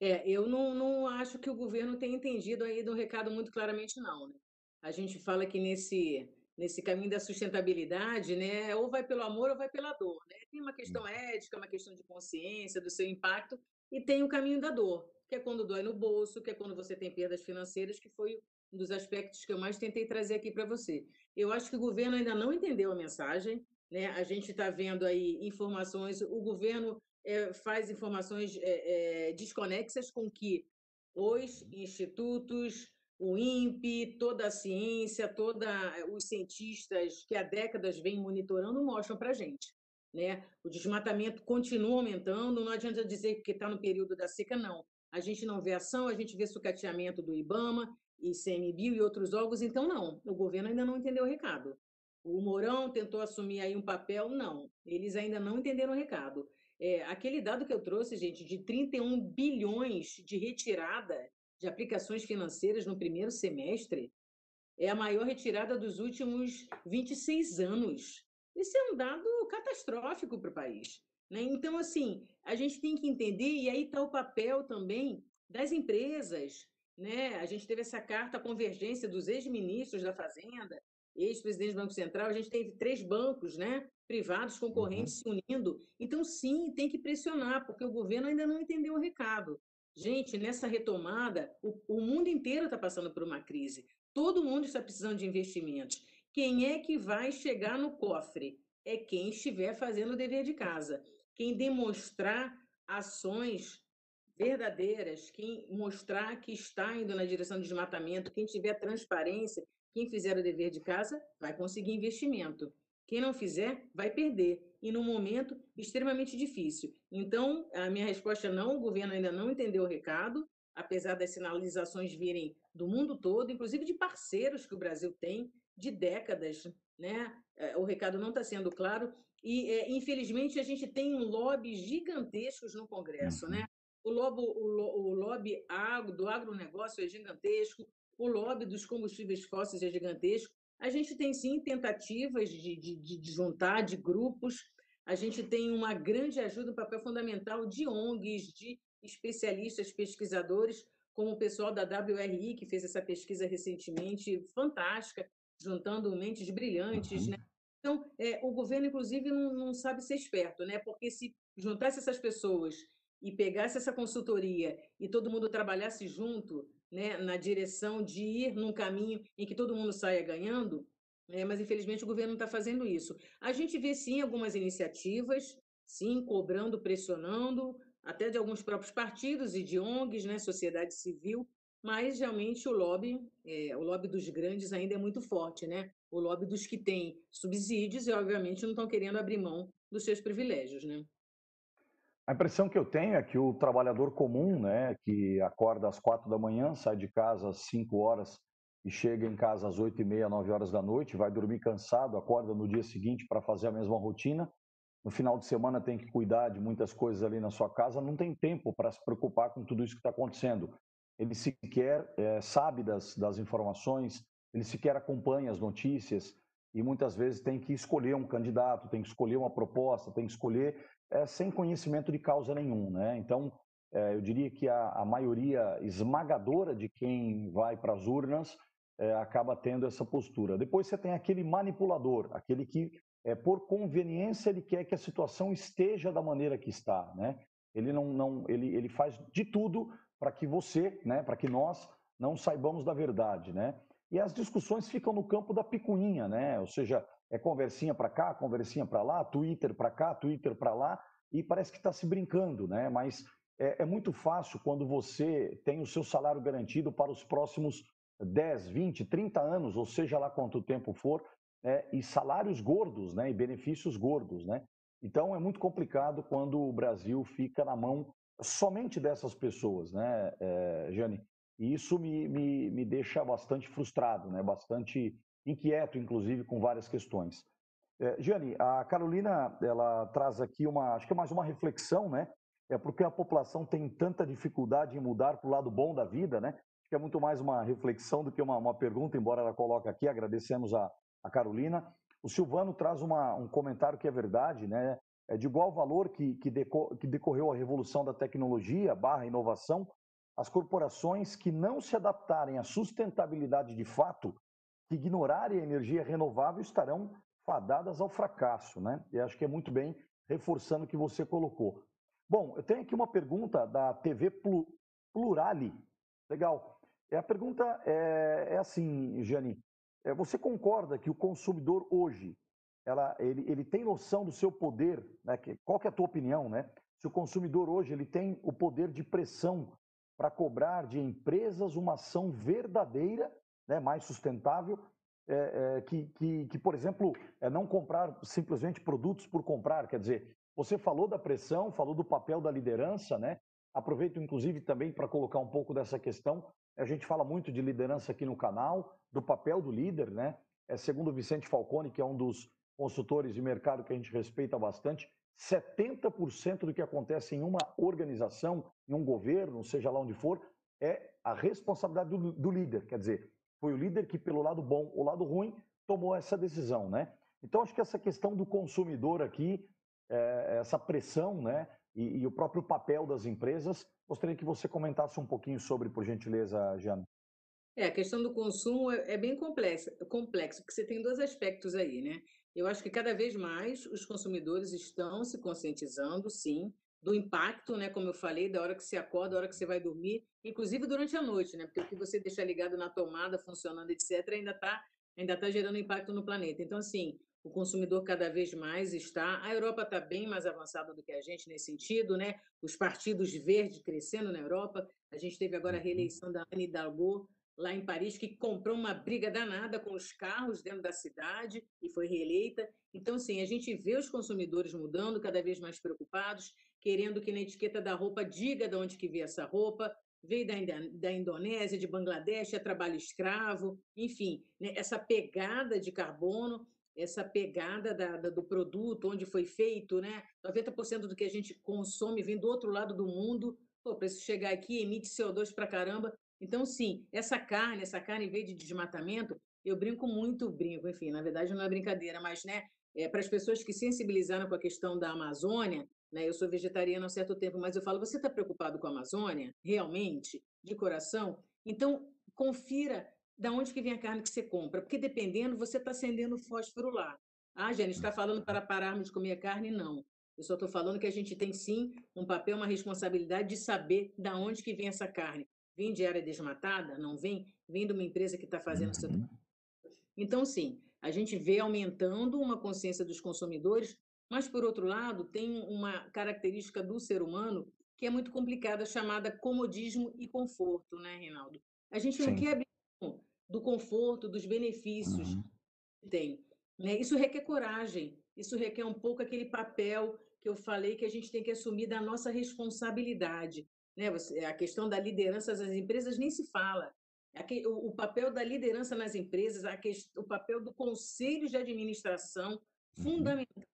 [0.00, 4.00] É, eu não, não acho que o governo tenha entendido aí do recado muito claramente,
[4.00, 4.28] não.
[4.28, 4.34] Né?
[4.82, 9.56] A gente fala que nesse, nesse caminho da sustentabilidade, né, ou vai pelo amor ou
[9.56, 10.20] vai pela dor.
[10.28, 10.36] Né?
[10.50, 13.58] Tem uma questão ética, uma questão de consciência, do seu impacto,
[13.90, 16.74] e tem o caminho da dor, que é quando dói no bolso, que é quando
[16.74, 18.40] você tem perdas financeiras, que foi
[18.74, 21.06] um dos aspectos que eu mais tentei trazer aqui para você.
[21.36, 24.08] Eu acho que o governo ainda não entendeu a mensagem, né?
[24.08, 30.28] A gente está vendo aí informações, o governo é, faz informações é, é, desconexas com
[30.30, 30.66] que
[31.14, 35.68] os institutos, o INPE, toda a ciência, toda
[36.08, 39.72] os cientistas que há décadas vêm monitorando mostram para a gente.
[40.12, 40.44] Né?
[40.62, 44.84] O desmatamento continua aumentando, não adianta dizer que está no período da seca, não.
[45.12, 47.88] A gente não vê ação, a gente vê sucateamento do IBAMA,
[48.30, 51.76] ICMBio e outros órgãos, então não, o governo ainda não entendeu o recado.
[52.22, 56.48] O Mourão tentou assumir aí um papel, não, eles ainda não entenderam o recado.
[56.78, 62.84] É, aquele dado que eu trouxe, gente, de 31 bilhões de retirada de aplicações financeiras
[62.86, 64.12] no primeiro semestre,
[64.76, 68.26] é a maior retirada dos últimos 26 anos.
[68.56, 71.02] Isso é um dado catastrófico para o país.
[71.30, 71.42] Né?
[71.42, 76.68] Então, assim, a gente tem que entender, e aí está o papel também das empresas.
[76.96, 77.36] Né?
[77.36, 80.80] A gente teve essa carta convergência dos ex-ministros da Fazenda,
[81.16, 85.34] ex-presidente do Banco Central, a gente teve três bancos né, privados concorrentes uhum.
[85.34, 85.78] se unindo.
[85.98, 89.60] Então, sim, tem que pressionar, porque o governo ainda não entendeu o recado.
[89.96, 93.86] Gente, nessa retomada, o, o mundo inteiro está passando por uma crise.
[94.12, 96.04] Todo mundo está precisando de investimentos.
[96.32, 98.60] Quem é que vai chegar no cofre?
[98.84, 101.04] É quem estiver fazendo o dever de casa.
[101.34, 103.83] Quem demonstrar ações
[104.36, 110.36] verdadeiras, quem mostrar que está indo na direção do desmatamento, quem tiver transparência, quem fizer
[110.36, 112.72] o dever de casa vai conseguir investimento.
[113.06, 114.60] Quem não fizer, vai perder.
[114.82, 116.94] E num momento extremamente difícil.
[117.12, 121.30] Então, a minha resposta é não, o governo ainda não entendeu o recado, apesar das
[121.30, 126.66] sinalizações virem do mundo todo, inclusive de parceiros que o Brasil tem de décadas,
[126.98, 127.32] né?
[127.56, 129.12] É, o recado não está sendo claro.
[129.42, 133.68] E, é, infelizmente, a gente tem um lobby gigantescos no Congresso, né?
[134.04, 137.86] O lobby, o, o lobby agro, do agronegócio é gigantesco,
[138.18, 140.54] o lobby dos combustíveis fósseis é gigantesco.
[140.78, 144.62] A gente tem sim tentativas de, de, de juntar de grupos,
[145.06, 150.84] a gente tem uma grande ajuda, um papel fundamental de ONGs, de especialistas, pesquisadores,
[151.14, 155.28] como o pessoal da WRI, que fez essa pesquisa recentemente, fantástica,
[155.60, 157.26] juntando mentes brilhantes.
[157.26, 157.30] Uhum.
[157.32, 157.44] Né?
[157.78, 160.78] Então, é, o governo, inclusive, não, não sabe ser esperto, né?
[160.78, 162.74] porque se juntasse essas pessoas
[163.24, 168.70] e pegasse essa consultoria e todo mundo trabalhasse junto, né, na direção de ir num
[168.70, 170.86] caminho em que todo mundo saia ganhando,
[171.28, 173.16] é, mas infelizmente o governo não está fazendo isso.
[173.40, 175.56] A gente vê sim algumas iniciativas,
[175.86, 181.48] sim, cobrando, pressionando, até de alguns próprios partidos e de ONGs, né, sociedade civil,
[181.82, 185.90] mas realmente o lobby, é, o lobby dos grandes ainda é muito forte, né?
[186.10, 190.18] O lobby dos que têm subsídios e, obviamente, não estão querendo abrir mão dos seus
[190.18, 191.04] privilégios, né?
[192.26, 196.30] A impressão que eu tenho é que o trabalhador comum, né, que acorda às quatro
[196.30, 198.40] da manhã, sai de casa às cinco horas
[198.82, 202.16] e chega em casa às oito e meia, nove horas da noite, vai dormir cansado,
[202.16, 204.50] acorda no dia seguinte para fazer a mesma rotina,
[205.04, 208.16] no final de semana tem que cuidar de muitas coisas ali na sua casa, não
[208.16, 210.74] tem tempo para se preocupar com tudo isso que está acontecendo.
[211.18, 216.34] Ele sequer é, sabe das, das informações, ele sequer acompanha as notícias
[216.72, 220.32] e muitas vezes tem que escolher um candidato, tem que escolher uma proposta, tem que
[220.32, 220.74] escolher
[221.10, 222.90] é, sem conhecimento de causa nenhum.
[222.90, 223.16] Né?
[223.18, 223.52] Então,
[223.92, 228.56] é, eu diria que a, a, maioria esmagadora de quem vai para as urnas
[228.98, 230.58] é, acaba tendo essa postura.
[230.58, 232.90] Depois você tem aquele manipulador, aquele que,
[233.24, 237.12] é, por conveniência, ele quer que a situação esteja da maneira que está.
[237.14, 237.38] Né?
[237.74, 239.88] Ele, não, não, ele, ele faz de tudo
[240.18, 241.88] para que você, né, para que nós
[242.18, 243.52] não saibamos da verdade.
[243.52, 243.74] Né?
[244.14, 246.60] e as discussões ficam no campo da picuinha, né?
[246.60, 251.04] Ou seja, é conversinha para cá, conversinha para lá, Twitter para cá, Twitter para lá,
[251.32, 252.88] e parece que está se brincando, né?
[252.88, 253.24] Mas
[253.58, 257.82] é, é, muito fácil quando você tem o seu salário garantido para os próximos
[258.20, 261.24] 10, 20, 30 anos, ou seja lá quanto tempo for,
[261.64, 263.28] é, e salários gordos, né?
[263.28, 264.62] E benefícios gordos, né?
[265.02, 270.88] Então é muito complicado quando o Brasil fica na mão somente dessas pessoas, né, é,
[270.92, 271.20] Jane?
[271.58, 274.42] E isso me, me, me deixa bastante frustrado, né?
[274.42, 275.16] bastante
[275.46, 277.44] inquieto, inclusive, com várias questões.
[278.00, 278.16] É,
[278.58, 282.28] a Carolina ela traz aqui uma, acho que é mais uma reflexão, né?
[282.68, 286.40] É porque a população tem tanta dificuldade em mudar para o lado bom da vida,
[286.40, 286.58] né?
[286.88, 290.08] Que é muito mais uma reflexão do que uma, uma pergunta, embora ela coloque aqui.
[290.08, 290.90] Agradecemos a,
[291.22, 291.86] a Carolina.
[292.22, 294.98] O Silvano traz uma, um comentário que é verdade, né?
[295.28, 299.86] É de igual valor que, que, deco, que decorreu a revolução da tecnologia barra inovação,
[300.36, 304.34] as corporações que não se adaptarem à sustentabilidade de fato,
[304.94, 307.10] que ignorarem a energia renovável, estarão
[307.44, 309.04] fadadas ao fracasso, né?
[309.12, 309.94] E acho que é muito bem
[310.28, 311.82] reforçando o que você colocou.
[312.30, 314.32] Bom, eu tenho aqui uma pergunta da TV
[315.12, 315.74] Plurali.
[316.30, 316.80] Legal.
[317.10, 319.58] É, a pergunta é, é assim, Jane.
[320.04, 322.36] É, você concorda que o consumidor hoje
[322.86, 325.04] ela, ele, ele tem noção do seu poder?
[325.24, 325.36] Né?
[325.64, 326.70] Qual que é a tua opinião, né?
[326.98, 329.76] Se o consumidor hoje ele tem o poder de pressão
[330.16, 333.30] para cobrar de empresas uma ação verdadeira,
[333.66, 334.78] né, mais sustentável,
[335.26, 339.86] é, é, que, que, que, por exemplo, é não comprar simplesmente produtos por comprar.
[339.88, 343.38] Quer dizer, você falou da pressão, falou do papel da liderança, né?
[343.72, 346.44] Aproveito, inclusive, também para colocar um pouco dessa questão.
[346.76, 350.36] A gente fala muito de liderança aqui no canal, do papel do líder, né?
[350.68, 354.12] É, segundo o Vicente Falcone, que é um dos consultores de mercado que a gente
[354.12, 360.14] respeita bastante, 70% do que acontece em uma organização, em um governo, seja lá onde
[360.14, 360.40] for,
[360.80, 362.86] é a responsabilidade do, do líder.
[362.86, 363.30] Quer dizer,
[363.60, 365.54] foi o líder que, pelo lado bom ou lado ruim,
[365.86, 367.12] tomou essa decisão, né?
[367.42, 369.64] Então, acho que essa questão do consumidor aqui,
[370.08, 371.68] é, essa pressão, né?
[371.94, 376.04] E, e, o próprio papel das empresas, gostaria que você comentasse um pouquinho sobre, por
[376.04, 377.04] gentileza, Jana.
[377.76, 381.74] É, a questão do consumo é, é bem complexa, complexo, porque você tem dois aspectos
[381.74, 382.20] aí, né?
[382.54, 386.72] Eu acho que cada vez mais os consumidores estão se conscientizando, sim,
[387.04, 389.66] do impacto, né, como eu falei, da hora que você acorda, da hora que você
[389.66, 393.38] vai dormir, inclusive durante a noite, né, porque o que você deixa ligado na tomada,
[393.38, 394.82] funcionando, etc., ainda está
[395.16, 396.60] ainda tá gerando impacto no planeta.
[396.60, 399.40] Então, assim, o consumidor cada vez mais está.
[399.44, 402.34] A Europa está bem mais avançada do que a gente nesse sentido, né?
[402.60, 404.88] Os partidos verdes crescendo na Europa.
[405.12, 405.84] A gente teve agora a uhum.
[405.84, 410.62] reeleição da Anne Hidalgo lá em Paris, que comprou uma briga danada com os carros
[410.62, 412.68] dentro da cidade e foi reeleita.
[412.92, 416.52] Então, sim, a gente vê os consumidores mudando, cada vez mais preocupados
[416.84, 419.90] querendo que na etiqueta da roupa diga de onde que veio essa roupa,
[420.22, 420.54] veio da,
[420.92, 427.94] da Indonésia, de Bangladesh, é trabalho escravo, enfim, né, essa pegada de carbono, essa pegada
[427.94, 430.22] da, da, do produto, onde foi feito, né?
[430.44, 433.58] 90% do que a gente consome vem do outro lado do mundo.
[433.82, 436.16] Para isso chegar aqui, emite CO2 para caramba.
[436.40, 441.22] Então, sim, essa carne, essa carne veio de desmatamento, eu brinco muito, brinco, enfim, na
[441.22, 444.98] verdade não é brincadeira, mas né, é, para as pessoas que sensibilizaram com a questão
[444.98, 446.28] da Amazônia, né?
[446.28, 449.52] Eu sou vegetariana há certo tempo, mas eu falo: você está preocupado com a Amazônia?
[449.64, 450.40] Realmente?
[450.62, 451.36] De coração?
[451.66, 455.90] Então, confira da onde que vem a carne que você compra, porque dependendo, você está
[455.90, 457.18] acendendo fósforo lá.
[457.52, 459.72] Ah, Jane, está falando para pararmos de comer carne?
[459.72, 460.04] Não.
[460.36, 464.14] Eu só estou falando que a gente tem sim um papel, uma responsabilidade de saber
[464.16, 465.48] da onde que vem essa carne.
[465.76, 466.96] Vem de área desmatada?
[466.96, 467.46] Não vem?
[467.68, 468.94] Vem de uma empresa que está fazendo uhum.
[468.94, 469.10] seu
[470.16, 473.98] Então, sim, a gente vê aumentando uma consciência dos consumidores
[474.30, 479.30] mas, por outro lado, tem uma característica do ser humano que é muito complicada, chamada
[479.30, 481.62] comodismo e conforto, né, Reinaldo?
[481.90, 482.36] A gente não Sim.
[482.36, 482.66] quer abrir
[483.48, 485.44] do conforto, dos benefícios uhum.
[486.02, 486.44] que tem.
[486.76, 486.98] Né?
[486.98, 491.30] Isso requer coragem, isso requer um pouco aquele papel que eu falei que a gente
[491.30, 493.68] tem que assumir da nossa responsabilidade.
[493.96, 494.08] Né?
[494.48, 496.92] A questão da liderança das empresas nem se fala.
[497.66, 499.64] O papel da liderança nas empresas,
[500.16, 502.60] o papel do conselho de administração,
[502.96, 503.04] uhum.
[503.04, 503.64] fundamental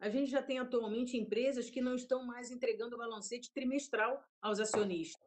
[0.00, 4.58] a gente já tem atualmente empresas que não estão mais entregando o balancete trimestral aos
[4.58, 5.22] acionistas.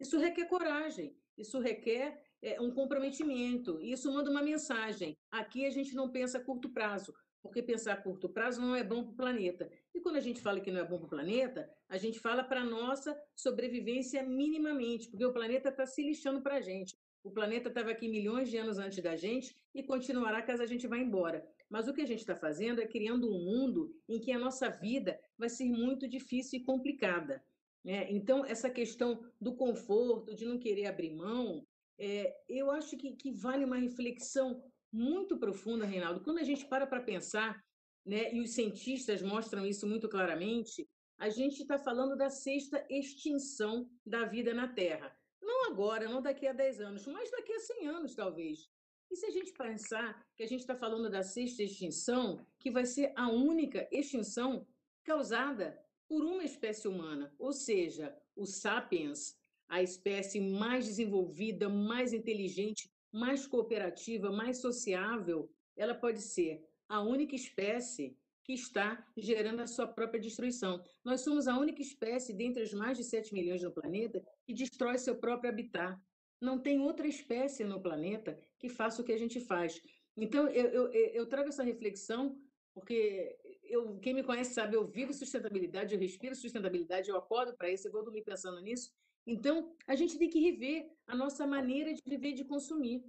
[0.00, 5.16] Isso requer coragem, isso requer é, um comprometimento, isso manda uma mensagem.
[5.30, 8.82] Aqui a gente não pensa a curto prazo, porque pensar a curto prazo não é
[8.82, 9.70] bom para o planeta.
[9.94, 12.42] E quando a gente fala que não é bom para o planeta, a gente fala
[12.42, 16.98] para a nossa sobrevivência minimamente, porque o planeta está se lixando para a gente.
[17.26, 20.86] O planeta estava aqui milhões de anos antes da gente e continuará caso a gente
[20.86, 21.44] vá embora.
[21.68, 24.68] Mas o que a gente está fazendo é criando um mundo em que a nossa
[24.68, 27.44] vida vai ser muito difícil e complicada.
[27.84, 28.06] Né?
[28.12, 31.66] Então, essa questão do conforto, de não querer abrir mão,
[31.98, 34.62] é, eu acho que, que vale uma reflexão
[34.92, 36.20] muito profunda, Reinaldo.
[36.20, 37.60] Quando a gente para para pensar,
[38.04, 43.90] né, e os cientistas mostram isso muito claramente, a gente está falando da sexta extinção
[44.06, 45.12] da vida na Terra.
[45.56, 48.70] Não agora, não daqui a 10 anos, mas daqui a 100 anos, talvez.
[49.10, 52.84] E se a gente pensar que a gente está falando da sexta extinção, que vai
[52.84, 54.66] ser a única extinção
[55.02, 62.90] causada por uma espécie humana, ou seja, o sapiens, a espécie mais desenvolvida, mais inteligente,
[63.10, 68.14] mais cooperativa, mais sociável, ela pode ser a única espécie
[68.46, 70.80] que está gerando a sua própria destruição.
[71.04, 74.98] Nós somos a única espécie dentre as mais de 7 milhões no planeta que destrói
[74.98, 75.98] seu próprio habitat.
[76.40, 79.82] Não tem outra espécie no planeta que faça o que a gente faz.
[80.16, 82.40] Então, eu, eu, eu trago essa reflexão
[82.72, 87.70] porque eu, quem me conhece sabe, eu vivo sustentabilidade, eu respiro sustentabilidade, eu acordo para
[87.70, 88.92] isso, eu vou dormir pensando nisso.
[89.26, 93.02] Então, a gente tem que rever a nossa maneira de viver e de consumir.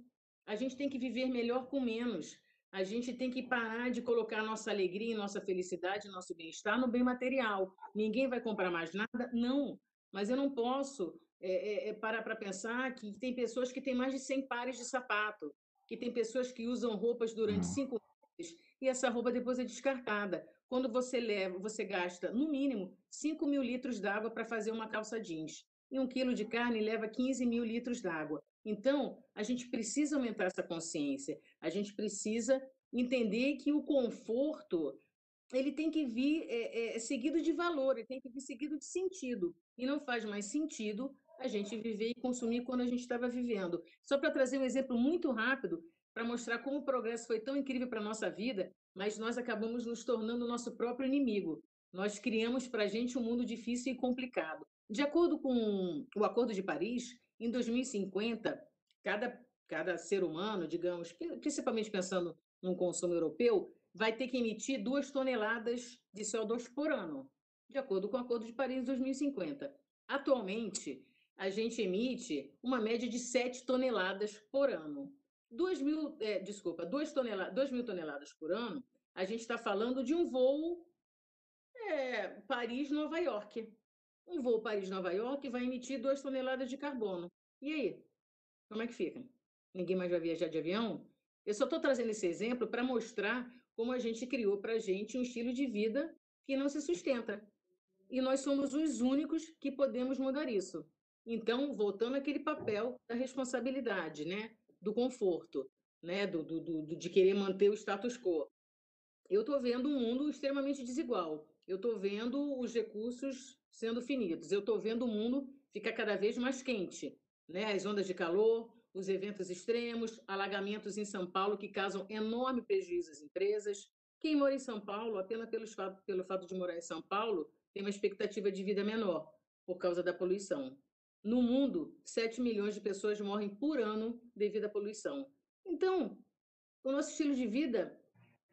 [0.46, 2.36] A gente tem que viver melhor com menos.
[2.70, 7.02] A gente tem que parar de colocar nossa alegria, nossa felicidade, nosso bem-estar no bem
[7.02, 7.74] material.
[7.94, 9.30] Ninguém vai comprar mais nada?
[9.32, 9.78] Não.
[10.12, 14.12] Mas eu não posso é, é, parar para pensar que tem pessoas que têm mais
[14.12, 15.54] de 100 pares de sapato,
[15.86, 17.74] que tem pessoas que usam roupas durante uhum.
[17.74, 18.00] cinco
[18.38, 20.46] meses e essa roupa depois é descartada.
[20.68, 25.20] Quando você leva, você gasta, no mínimo, 5 mil litros d'água para fazer uma calça
[25.20, 25.66] jeans.
[25.90, 28.42] E um quilo de carne leva 15 mil litros d'água.
[28.64, 31.38] Então, a gente precisa aumentar essa consciência.
[31.60, 32.60] A gente precisa
[32.92, 34.98] entender que o conforto
[35.52, 38.84] ele tem que vir é, é, seguido de valor, ele tem que vir seguido de
[38.84, 39.54] sentido.
[39.76, 43.82] E não faz mais sentido a gente viver e consumir quando a gente estava vivendo.
[44.04, 45.82] Só para trazer um exemplo muito rápido,
[46.12, 49.86] para mostrar como o progresso foi tão incrível para a nossa vida, mas nós acabamos
[49.86, 51.62] nos tornando o nosso próprio inimigo.
[51.92, 54.66] Nós criamos para a gente um mundo difícil e complicado.
[54.90, 58.66] De acordo com o Acordo de Paris, em 2050,
[59.02, 65.10] cada, cada ser humano, digamos, principalmente pensando no consumo europeu, vai ter que emitir duas
[65.10, 67.30] toneladas de CO2 por ano,
[67.68, 69.74] de acordo com o Acordo de Paris em 2050.
[70.06, 71.04] Atualmente,
[71.36, 75.14] a gente emite uma média de 7 toneladas por ano.
[75.50, 78.84] 2 mil, é, desculpa, 2, toneladas, 2 mil toneladas por ano,
[79.14, 80.86] a gente está falando de um voo
[81.74, 83.72] é, Paris-Nova York.
[84.28, 87.30] Um voo Paris-Nova York vai emitir 2 toneladas de carbono.
[87.62, 88.04] E aí?
[88.68, 89.24] Como é que fica?
[89.72, 91.06] Ninguém mais vai viajar de avião?
[91.46, 95.16] Eu só estou trazendo esse exemplo para mostrar como a gente criou para a gente
[95.16, 96.14] um estilo de vida
[96.44, 97.42] que não se sustenta.
[98.10, 100.86] E nós somos os únicos que podemos mudar isso.
[101.24, 104.50] Então, voltando àquele papel da responsabilidade, né?
[104.80, 105.68] do conforto,
[106.02, 106.26] né?
[106.26, 108.48] do, do, do de querer manter o status quo.
[109.28, 111.46] Eu estou vendo um mundo extremamente desigual.
[111.66, 114.52] Eu estou vendo os recursos sendo finitos.
[114.52, 117.72] Eu estou vendo o mundo ficar cada vez mais quente né?
[117.72, 123.10] as ondas de calor, os eventos extremos, alagamentos em São Paulo que causam enorme prejuízo
[123.10, 123.90] às empresas.
[124.20, 127.50] Quem mora em São Paulo, apenas pelo fato, pelo fato de morar em São Paulo,
[127.72, 129.32] tem uma expectativa de vida menor
[129.64, 130.76] por causa da poluição.
[131.22, 135.30] No mundo, 7 milhões de pessoas morrem por ano devido à poluição.
[135.66, 136.18] Então,
[136.82, 137.98] o nosso estilo de vida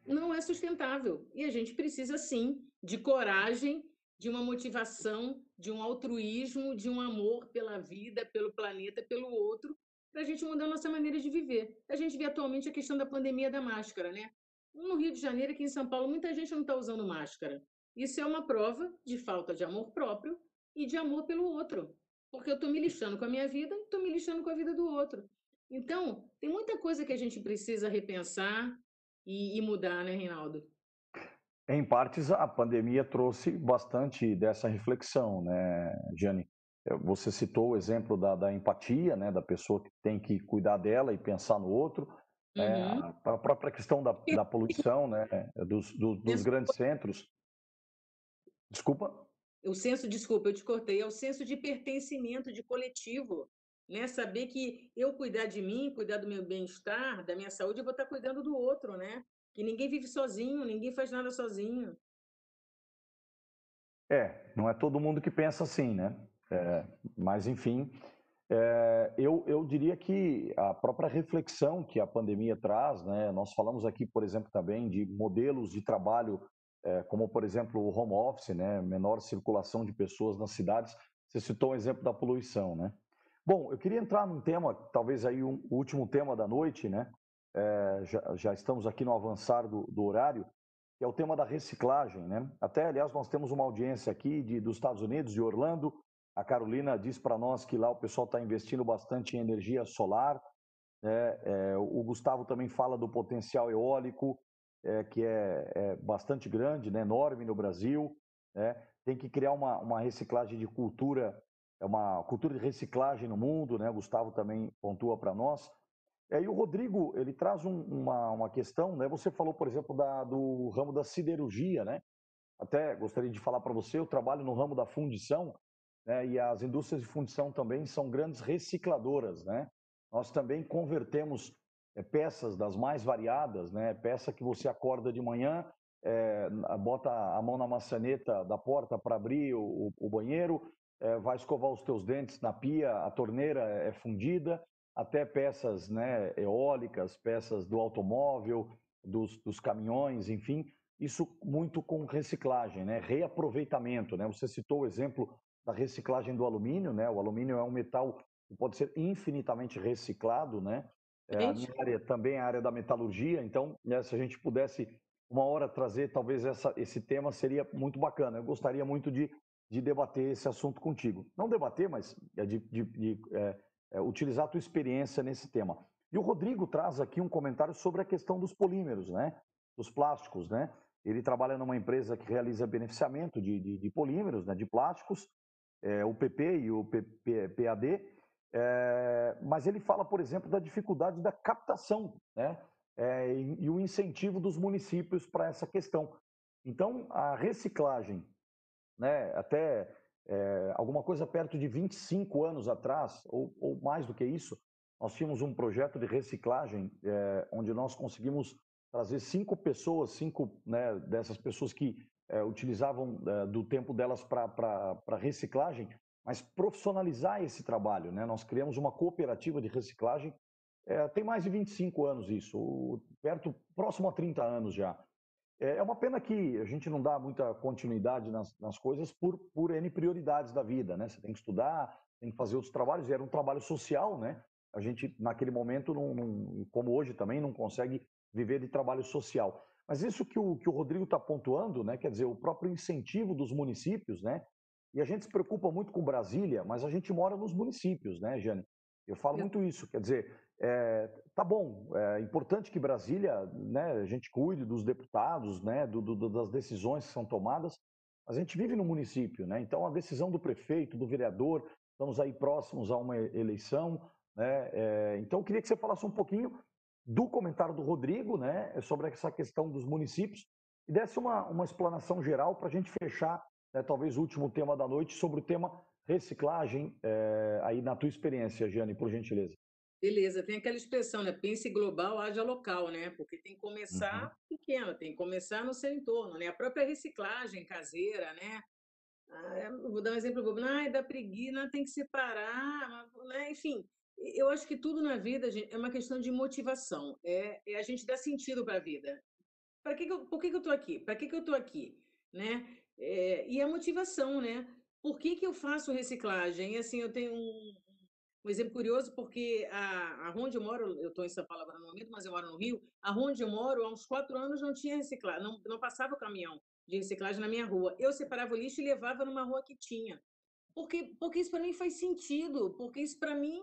[0.04, 3.84] não é sustentável e a gente precisa sim de coragem
[4.18, 9.76] de uma motivação, de um altruísmo, de um amor pela vida, pelo planeta, pelo outro,
[10.12, 11.76] para a gente mudar a nossa maneira de viver.
[11.88, 14.30] A gente vê atualmente a questão da pandemia da máscara, né?
[14.74, 17.62] No Rio de Janeiro, aqui em São Paulo, muita gente não está usando máscara.
[17.94, 20.38] Isso é uma prova de falta de amor próprio
[20.74, 21.94] e de amor pelo outro.
[22.30, 24.54] Porque eu estou me lixando com a minha vida e estou me lixando com a
[24.54, 25.28] vida do outro.
[25.70, 28.78] Então, tem muita coisa que a gente precisa repensar
[29.26, 30.66] e, e mudar, né, Reinaldo?
[31.68, 36.48] Em partes, a pandemia trouxe bastante dessa reflexão, né, Jane?
[37.02, 41.12] Você citou o exemplo da, da empatia, né, da pessoa que tem que cuidar dela
[41.12, 42.06] e pensar no outro.
[42.56, 43.04] É, uhum.
[43.04, 45.26] É, a própria questão da, da poluição, né,
[45.66, 47.28] dos, do, dos grandes centros.
[48.70, 49.26] Desculpa?
[49.64, 53.50] O senso, desculpa, eu te cortei, é o senso de pertencimento, de coletivo.
[53.88, 54.06] Né?
[54.06, 57.90] Saber que eu cuidar de mim, cuidar do meu bem-estar, da minha saúde, eu vou
[57.90, 59.24] estar cuidando do outro, né?
[59.56, 61.96] Que ninguém vive sozinho, ninguém faz nada sozinho.
[64.10, 66.14] É, não é todo mundo que pensa assim, né?
[66.50, 66.86] É,
[67.16, 67.90] mas, enfim,
[68.50, 73.32] é, eu, eu diria que a própria reflexão que a pandemia traz, né?
[73.32, 76.38] Nós falamos aqui, por exemplo, também de modelos de trabalho,
[76.84, 78.82] é, como, por exemplo, o home office, né?
[78.82, 80.94] Menor circulação de pessoas nas cidades.
[81.28, 82.92] Você citou um exemplo da poluição, né?
[83.44, 87.10] Bom, eu queria entrar num tema, talvez aí um, o último tema da noite, né?
[87.56, 90.44] É, já, já, estamos aqui no avançar do, do, horário,
[90.98, 92.22] que é o tema da reciclagem.
[92.22, 92.46] Né?
[92.60, 95.92] Até, aliás, nós temos uma audiência aqui de, dos Estados Unidos, de Orlando,
[96.36, 100.40] A Carolina diz para nós que lá o pessoal está investindo bastante em energia solar.
[101.02, 101.38] Né?
[101.44, 104.38] É, o Gustavo também fala do potencial eólico,
[104.84, 107.00] é, que é, é, bastante grande, né?
[107.00, 108.14] enorme no Brasil.
[108.54, 108.74] Né?
[109.06, 111.34] Tem que criar uma, uma reciclagem de cultura,
[111.80, 113.78] é uma cultura de reciclagem no mundo.
[113.78, 113.88] Né?
[113.88, 115.70] O Gustavo também pontua para nós.
[116.30, 119.06] É, e o Rodrigo, ele traz um, uma, uma questão, né?
[119.08, 122.00] Você falou, por exemplo, da, do ramo da siderurgia, né?
[122.58, 125.54] Até gostaria de falar para você, eu trabalho no ramo da fundição,
[126.04, 126.26] né?
[126.26, 129.68] E as indústrias de fundição também são grandes recicladoras, né?
[130.12, 131.54] Nós também convertemos
[131.94, 133.94] é, peças das mais variadas, né?
[133.94, 135.64] Peça que você acorda de manhã,
[136.02, 136.48] é,
[136.78, 141.70] bota a mão na maçaneta da porta para abrir o, o banheiro, é, vai escovar
[141.70, 144.60] os teus dentes na pia, a torneira é fundida,
[144.96, 150.64] até peças né, eólicas, peças do automóvel, dos, dos, caminhões, enfim,
[150.98, 154.16] isso muito com reciclagem, né, reaproveitamento.
[154.16, 154.26] Né?
[154.26, 157.08] Você citou o exemplo da reciclagem do alumínio, né?
[157.10, 158.18] o alumínio é um metal
[158.48, 160.88] que pode ser infinitamente reciclado, né?
[161.28, 164.38] É, a minha área também é a área da metalurgia, então né, se a gente
[164.38, 164.88] pudesse
[165.28, 168.38] uma hora trazer talvez essa, esse tema seria muito bacana.
[168.38, 169.28] Eu gostaria muito de,
[169.68, 171.26] de debater esse assunto contigo.
[171.36, 173.58] Não debater, mas é de, de, de é,
[173.92, 175.78] é, utilizar a tua experiência nesse tema.
[176.12, 179.34] E o Rodrigo traz aqui um comentário sobre a questão dos polímeros, né?
[179.76, 180.72] Dos plásticos, né?
[181.04, 184.54] Ele trabalha numa empresa que realiza beneficiamento de, de, de polímeros, né?
[184.54, 185.28] De plásticos,
[185.82, 188.00] é, o PP e o PAD,
[188.52, 192.58] é, mas ele fala, por exemplo, da dificuldade da captação, né?
[192.96, 196.16] É, e, e o incentivo dos municípios para essa questão.
[196.64, 198.26] Então, a reciclagem,
[198.98, 199.32] né?
[199.36, 199.86] Até
[200.28, 204.58] é, alguma coisa perto de 25 anos atrás, ou, ou, mais do que isso,
[205.00, 208.56] nós tínhamos um projeto de reciclagem é, onde nós conseguimos
[208.90, 211.96] trazer cinco pessoas, cinco né, dessas pessoas que
[212.28, 215.88] é, utilizavam do tempo delas para reciclagem,
[216.24, 218.10] mas profissionalizar esse trabalho.
[218.10, 218.26] Né?
[218.26, 220.34] Nós criamos uma cooperativa de reciclagem,
[221.14, 224.96] tem mais de 25 anos isso, perto, próximo a 30 anos já.
[225.58, 229.38] É, é uma pena que a gente não dá muita continuidade nas, nas coisas por,
[229.54, 231.08] por N prioridades da vida, né?
[231.08, 234.42] Você tem que estudar, tem que fazer outros trabalhos, e era um trabalho social, né?
[234.74, 239.64] A gente, naquele momento, não, não, como hoje também, não consegue viver de trabalho social.
[239.88, 241.96] Mas isso que o, que o Rodrigo está pontuando, né?
[241.96, 244.44] Quer dizer, o próprio incentivo dos municípios, né?
[244.92, 248.38] E a gente se preocupa muito com Brasília, mas a gente mora nos municípios, né,
[248.38, 248.64] Jane?
[249.06, 254.06] Eu falo muito isso, quer dizer, é, tá bom, é importante que Brasília, né, a
[254.06, 257.78] gente cuide dos deputados, né, do, do, das decisões que são tomadas,
[258.26, 262.18] mas a gente vive no município, né, então a decisão do prefeito, do vereador, estamos
[262.18, 264.00] aí próximos a uma eleição,
[264.34, 266.58] né, é, então eu queria que você falasse um pouquinho
[267.04, 270.46] do comentário do Rodrigo, né, sobre essa questão dos municípios
[270.88, 273.44] e desse uma, uma explanação geral para a gente fechar,
[273.74, 275.70] né, talvez o último tema da noite, sobre o tema
[276.08, 279.54] reciclagem, é, aí na tua experiência, Jane, por gentileza.
[280.00, 281.32] Beleza, tem aquela expressão, né?
[281.32, 283.10] Pense global, haja local, né?
[283.10, 284.56] Porque tem que começar uhum.
[284.56, 286.48] pequeno, tem que começar no seu entorno, né?
[286.48, 288.62] A própria reciclagem caseira, né?
[289.28, 290.60] Ah, vou dar um exemplo bobo.
[290.60, 293.50] Ah, da preguiça, tem que separar, né?
[293.50, 293.88] Enfim,
[294.18, 297.18] eu acho que tudo na vida gente, é uma questão de motivação.
[297.24, 299.22] É, é a gente dar sentido para a vida.
[299.82, 301.00] Para que, que eu, por que, que eu estou aqui?
[301.00, 301.98] Para que, que eu estou aqui?
[302.32, 302.66] Né?
[302.98, 304.66] É, e a motivação, né?
[305.00, 306.74] Por que, que eu faço reciclagem?
[306.74, 307.74] E assim, eu tenho um,
[308.46, 311.80] um exemplo curioso, porque a, a onde eu moro, eu estou em São Paulo agora
[311.80, 314.62] no momento, mas eu moro no Rio, a onde eu moro, há uns quatro anos
[314.62, 317.96] não tinha reciclagem, não, não passava o caminhão de reciclagem na minha rua.
[317.98, 320.22] Eu separava o lixo e levava numa rua que tinha.
[320.72, 323.60] Porque, porque isso para mim faz sentido, porque isso para mim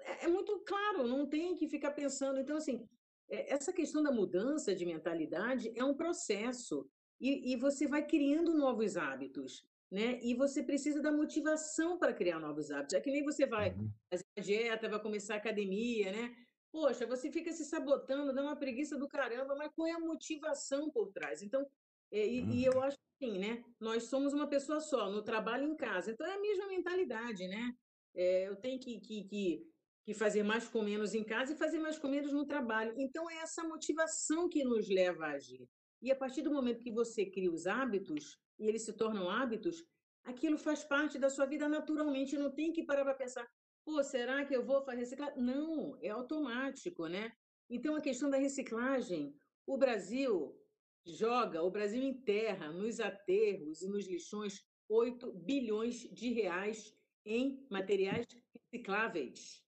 [0.00, 2.40] é, é, muito claro, não tem que ficar pensando.
[2.40, 2.88] Então, assim,
[3.28, 6.88] é, essa questão da mudança de mentalidade é um processo
[7.20, 9.62] e, e você vai criando novos hábitos
[9.94, 10.18] né?
[10.20, 12.96] E você precisa da motivação para criar novos hábitos.
[12.96, 13.88] É que nem você vai uhum.
[14.10, 16.34] fazer uma dieta, vai começar a academia, né?
[16.72, 20.90] Poxa, você fica se sabotando, dá uma preguiça do caramba, mas qual é a motivação
[20.90, 21.42] por trás?
[21.42, 21.64] Então,
[22.10, 22.50] é, e, uhum.
[22.50, 23.62] e, eu acho assim, né?
[23.78, 26.10] Nós somos uma pessoa só, no trabalho e em casa.
[26.10, 27.72] Então, é a mesma mentalidade, né?
[28.16, 29.62] É, eu tenho que, que, que,
[30.06, 32.92] que fazer mais com menos em casa e fazer mais com menos no trabalho.
[32.98, 35.68] Então, é essa motivação que nos leva a agir.
[36.02, 39.84] E a partir do momento que você cria os hábitos, e eles se tornam hábitos,
[40.24, 43.46] aquilo faz parte da sua vida naturalmente, não tem que parar para pensar,
[43.84, 45.42] pô, será que eu vou fazer reciclagem?
[45.42, 47.32] Não, é automático, né?
[47.68, 49.34] Então, a questão da reciclagem,
[49.66, 50.58] o Brasil
[51.04, 56.94] joga, o Brasil enterra nos aterros e nos lixões 8 bilhões de reais
[57.24, 59.62] em materiais recicláveis.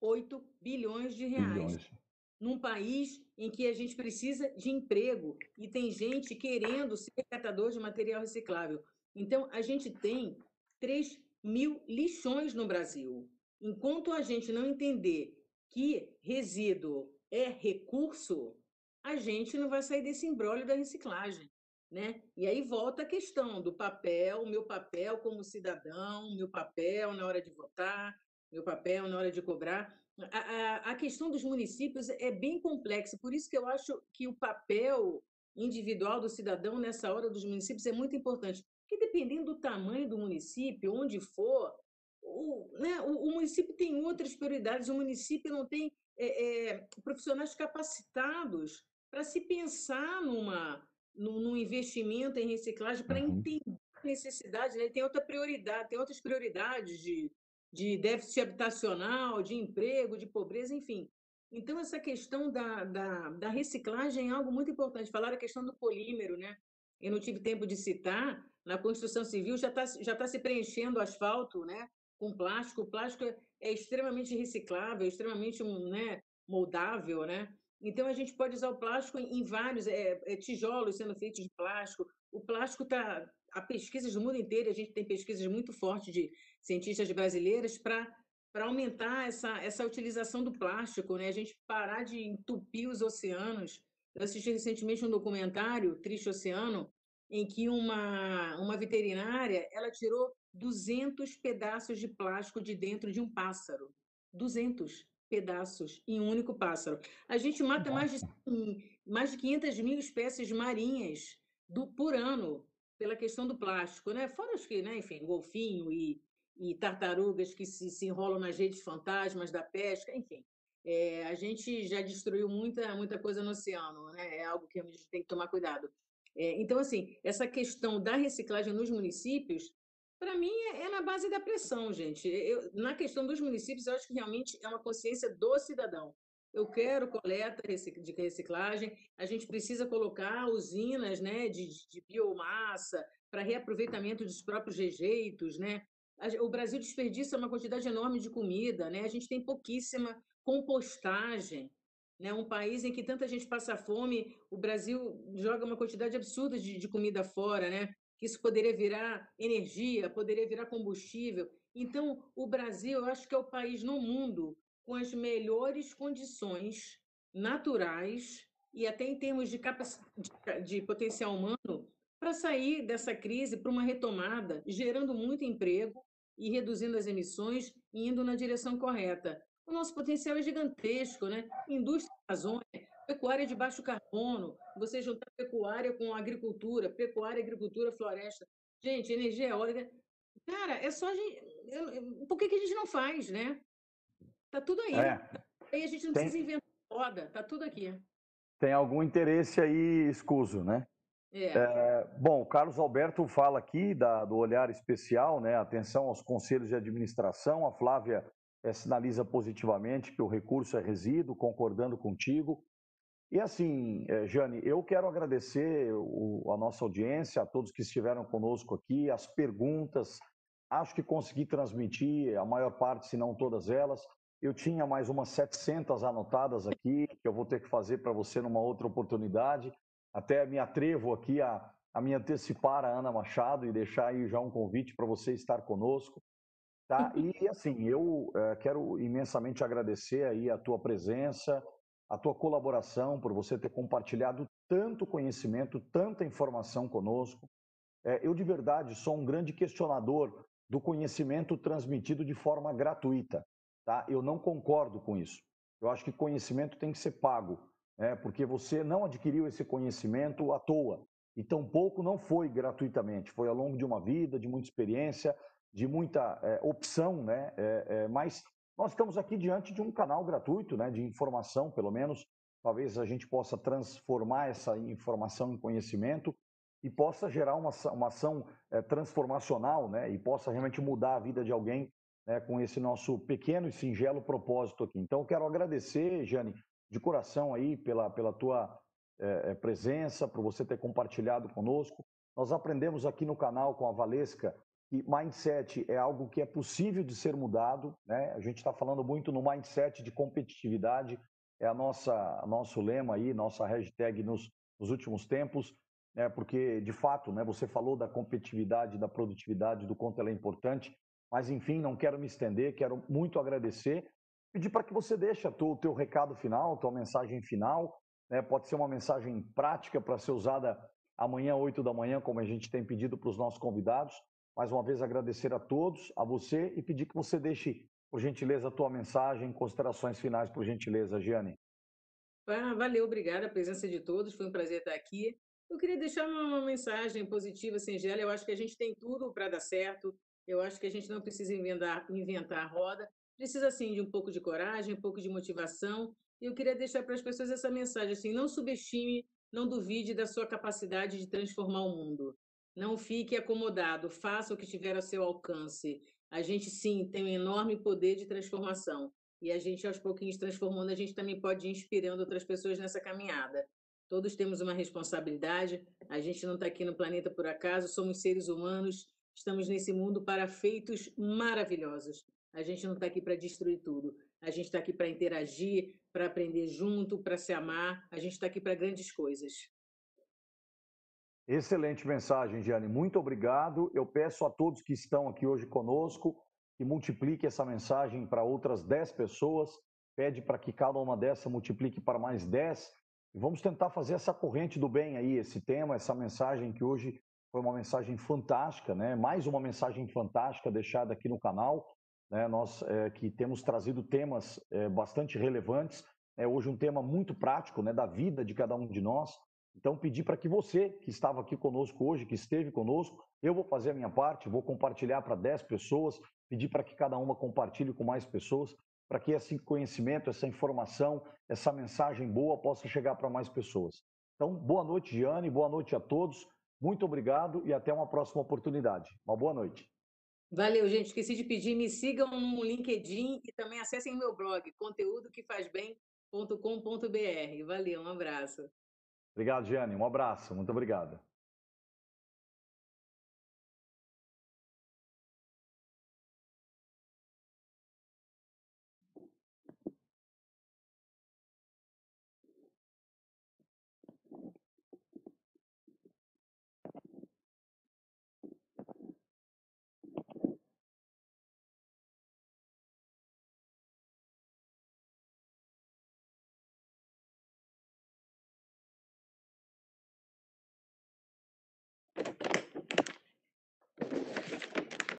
[0.00, 1.54] 8 bilhões de reais.
[1.54, 2.02] Bilhões
[2.42, 7.72] num país em que a gente precisa de emprego e tem gente querendo ser catador
[7.72, 8.84] de material reciclável.
[9.16, 10.36] Então, a gente tem
[10.78, 13.28] 3 mil lixões no Brasil.
[13.60, 15.36] Enquanto a gente não entender
[15.70, 18.56] que resíduo é recurso,
[19.02, 21.50] a gente não vai sair desse embrólio da reciclagem.
[21.90, 22.22] Né?
[22.36, 27.42] E aí volta a questão do papel, meu papel como cidadão, meu papel na hora
[27.42, 28.18] de votar,
[28.52, 30.00] meu papel na hora de cobrar.
[30.30, 34.34] A, a, questão dos municípios é bem complexa, por isso que eu acho que o
[34.34, 35.24] papel
[35.56, 38.64] individual do cidadão nessa hora dos municípios é muito importante.
[38.80, 41.74] Porque dependendo do tamanho do município, onde for,
[42.20, 47.54] o, né, o, o município tem outras prioridades, o município não tem é, é, profissionais
[47.54, 53.38] capacitados para se pensar numa, num, num, investimento em reciclagem, para uhum.
[53.38, 54.88] entender a necessidade, né?
[54.88, 57.30] tem outra prioridade, tem outras prioridades de,
[57.72, 61.10] de déficit habitacional, de emprego, de pobreza, enfim.
[61.50, 65.10] Então, essa questão da, da, da reciclagem é algo muito importante.
[65.10, 66.56] Falar a questão do polímero, né?
[67.00, 71.00] Eu não tive tempo de citar, na construção civil já está já tá se preenchendo
[71.00, 72.82] asfalto né, com plástico.
[72.82, 77.26] O plástico é, é extremamente reciclável, extremamente né, moldável.
[77.26, 77.52] Né?
[77.80, 81.42] Então, a gente pode usar o plástico em, em vários é, é, tijolos sendo feitos
[81.42, 82.06] de plástico.
[82.30, 83.28] O plástico está.
[83.52, 88.06] Há pesquisas do mundo inteiro, a gente tem pesquisas muito fortes de cientistas brasileiras para
[88.52, 91.28] para aumentar essa, essa utilização do plástico, né?
[91.28, 93.82] a gente parar de entupir os oceanos.
[94.14, 96.92] Eu assisti recentemente um documentário, Triste Oceano,
[97.30, 103.28] em que uma, uma veterinária ela tirou 200 pedaços de plástico de dentro de um
[103.28, 103.90] pássaro.
[104.34, 107.00] 200 pedaços em um único pássaro.
[107.26, 108.26] A gente mata mais de,
[109.06, 112.66] mais de 500 mil espécies marinhas do, por ano
[113.02, 114.28] pela questão do plástico, né?
[114.28, 116.22] Fora os que, né, enfim, golfinho e,
[116.56, 120.44] e tartarugas que se, se enrolam nas redes fantasmas da pesca, enfim.
[120.84, 124.36] É, a gente já destruiu muita, muita coisa no oceano, né?
[124.36, 125.90] É algo que a gente tem que tomar cuidado.
[126.36, 129.74] É, então, assim, essa questão da reciclagem nos municípios,
[130.20, 132.28] para mim, é, é, na base da pressão, gente.
[132.28, 136.14] Eu, na questão dos municípios, eu acho que realmente é uma consciência do cidadão.
[136.52, 143.42] Eu quero coleta de reciclagem, a gente precisa colocar usinas né, de, de biomassa para
[143.42, 145.58] reaproveitamento dos próprios rejeitos.
[145.58, 145.82] Né?
[146.40, 149.00] O Brasil desperdiça uma quantidade enorme de comida, né?
[149.00, 151.70] a gente tem pouquíssima compostagem
[152.22, 152.32] né?
[152.32, 156.78] Um país em que tanta gente passa fome, o Brasil joga uma quantidade absurda de,
[156.78, 157.92] de comida fora, né?
[158.20, 161.50] Isso poderia virar energia, poderia virar combustível.
[161.74, 166.98] Então, o Brasil, eu acho que é o país no mundo com as melhores condições
[167.32, 171.88] naturais e até em termos de, de, de potencial humano
[172.18, 176.04] para sair dessa crise para uma retomada, gerando muito emprego
[176.38, 181.48] e reduzindo as emissões e indo na direção correta o nosso potencial é gigantesco, né?
[181.68, 182.62] Indústria Amazônia,
[183.06, 188.46] pecuária de baixo carbono, você juntar pecuária com agricultura, pecuária, agricultura, floresta.
[188.82, 189.90] Gente, energia eólica.
[190.46, 192.26] Cara, é só a gente.
[192.28, 193.60] Por que a gente não faz, né?
[194.52, 194.94] Tá tudo aí.
[194.94, 195.18] É.
[195.72, 196.24] Aí a gente não Tem...
[196.24, 196.62] precisa inventar
[196.92, 197.98] roda, tá tudo aqui.
[198.60, 200.86] Tem algum interesse aí escuso, né?
[201.32, 201.46] É.
[201.46, 205.56] É, bom, o Carlos Alberto fala aqui da, do olhar especial, né?
[205.56, 207.66] Atenção aos conselhos de administração.
[207.66, 208.22] A Flávia
[208.62, 212.62] é, sinaliza positivamente que o recurso é resíduo, concordando contigo.
[213.30, 218.22] E assim, é, Jane, eu quero agradecer o, a nossa audiência, a todos que estiveram
[218.26, 220.18] conosco aqui, as perguntas.
[220.68, 224.06] Acho que consegui transmitir a maior parte, se não todas elas.
[224.42, 228.40] Eu tinha mais umas 700 anotadas aqui, que eu vou ter que fazer para você
[228.40, 229.72] numa outra oportunidade.
[230.12, 231.64] Até me atrevo aqui a,
[231.94, 235.62] a me antecipar a Ana Machado e deixar aí já um convite para você estar
[235.62, 236.20] conosco.
[236.88, 237.12] Tá?
[237.14, 241.62] E assim, eu é, quero imensamente agradecer aí a tua presença,
[242.10, 247.48] a tua colaboração, por você ter compartilhado tanto conhecimento, tanta informação conosco.
[248.04, 253.46] É, eu, de verdade, sou um grande questionador do conhecimento transmitido de forma gratuita.
[253.84, 254.04] Tá?
[254.08, 255.42] Eu não concordo com isso.
[255.80, 257.58] Eu acho que conhecimento tem que ser pago,
[257.98, 258.14] né?
[258.14, 261.04] porque você não adquiriu esse conhecimento à toa.
[261.36, 265.34] E tampouco não foi gratuitamente, foi ao longo de uma vida, de muita experiência,
[265.72, 267.52] de muita é, opção, né?
[267.56, 268.44] É, é, mas
[268.76, 270.90] nós estamos aqui diante de um canal gratuito, né?
[270.90, 272.26] De informação, pelo menos.
[272.62, 276.34] Talvez a gente possa transformar essa informação em conhecimento
[276.82, 278.46] e possa gerar uma, uma ação
[278.88, 280.10] transformacional, né?
[280.10, 281.90] E possa realmente mudar a vida de alguém
[282.26, 284.98] né, com esse nosso pequeno e singelo propósito aqui.
[284.98, 286.54] Então, quero agradecer, Jane,
[286.90, 288.78] de coração aí pela, pela tua
[289.18, 292.04] é, presença, por você ter compartilhado conosco.
[292.36, 294.54] Nós aprendemos aqui no canal com a Valesca
[294.92, 298.30] que mindset é algo que é possível de ser mudado, né?
[298.34, 301.18] A gente está falando muito no mindset de competitividade,
[301.58, 305.74] é a nossa nosso lema aí, nossa hashtag nos, nos últimos tempos,
[306.14, 306.28] né?
[306.28, 307.42] Porque de fato, né?
[307.42, 310.94] Você falou da competitividade, da produtividade, do quanto ela é importante,
[311.32, 314.06] Mas, enfim, não quero me estender, quero muito agradecer.
[314.52, 317.98] Pedir para que você deixe o teu recado final, tua mensagem final.
[318.30, 318.42] Né?
[318.42, 320.78] Pode ser uma mensagem prática para ser usada
[321.16, 324.14] amanhã, 8 da manhã, como a gente tem pedido para os nossos convidados.
[324.54, 328.68] Mais uma vez, agradecer a todos, a você, e pedir que você deixe, por gentileza,
[328.68, 331.58] a tua mensagem, considerações finais, por gentileza, Giane.
[332.46, 335.34] Ah, valeu, obrigada a presença de todos, foi um prazer estar aqui.
[335.70, 338.20] Eu queria deixar uma mensagem positiva, singela.
[338.20, 340.14] Eu acho que a gente tem tudo para dar certo.
[340.46, 343.08] Eu acho que a gente não precisa inventar, inventar a roda.
[343.36, 346.14] Precisa, sim, de um pouco de coragem, um pouco de motivação.
[346.40, 350.26] E eu queria deixar para as pessoas essa mensagem, assim, não subestime, não duvide da
[350.26, 352.36] sua capacidade de transformar o mundo.
[352.74, 356.02] Não fique acomodado, faça o que estiver ao seu alcance.
[356.30, 359.12] A gente, sim, tem um enorme poder de transformação.
[359.40, 363.00] E a gente, aos pouquinhos, transformando, a gente também pode ir inspirando outras pessoas nessa
[363.00, 363.66] caminhada.
[364.08, 368.48] Todos temos uma responsabilidade, a gente não está aqui no planeta por acaso, somos seres
[368.48, 372.24] humanos, estamos nesse mundo para feitos maravilhosos.
[372.52, 376.26] A gente não está aqui para destruir tudo, a gente está aqui para interagir, para
[376.26, 379.52] aprender junto, para se amar, a gente está aqui para grandes coisas.
[381.48, 382.86] Excelente mensagem, Giane.
[382.86, 383.90] Muito obrigado.
[383.92, 386.36] Eu peço a todos que estão aqui hoje conosco
[386.76, 389.70] que multiplique essa mensagem para outras 10 pessoas,
[390.16, 392.92] pede para que cada uma dessas multiplique para mais 10.
[393.34, 397.20] E vamos tentar fazer essa corrente do bem aí, esse tema, essa mensagem que hoje
[397.52, 399.14] foi uma mensagem fantástica, né?
[399.14, 401.94] mais uma mensagem fantástica deixada aqui no canal.
[402.30, 402.48] Né?
[402.48, 406.02] Nós é, que temos trazido temas é, bastante relevantes,
[406.38, 407.92] é hoje um tema muito prático né?
[407.92, 409.38] da vida de cada um de nós.
[409.76, 413.64] Então, pedir para que você que estava aqui conosco hoje, que esteve conosco, eu vou
[413.64, 416.18] fazer a minha parte, vou compartilhar para 10 pessoas,
[416.48, 418.74] pedir para que cada uma compartilhe com mais pessoas,
[419.08, 424.02] para que esse conhecimento, essa informação, essa mensagem boa possa chegar para mais pessoas.
[424.36, 426.46] Então, boa noite, Giane, boa noite a todos,
[426.82, 429.16] muito obrigado e até uma próxima oportunidade.
[429.24, 429.88] Uma boa noite.
[430.50, 431.06] Valeu, gente.
[431.06, 437.66] Esqueci de pedir, me sigam no LinkedIn e também acessem o meu blog, conteúdoquefazbem.com.br.
[437.66, 438.68] Valeu, um abraço.
[439.32, 439.94] Obrigado, Giane.
[439.94, 440.52] Um abraço.
[440.54, 441.18] Muito obrigado.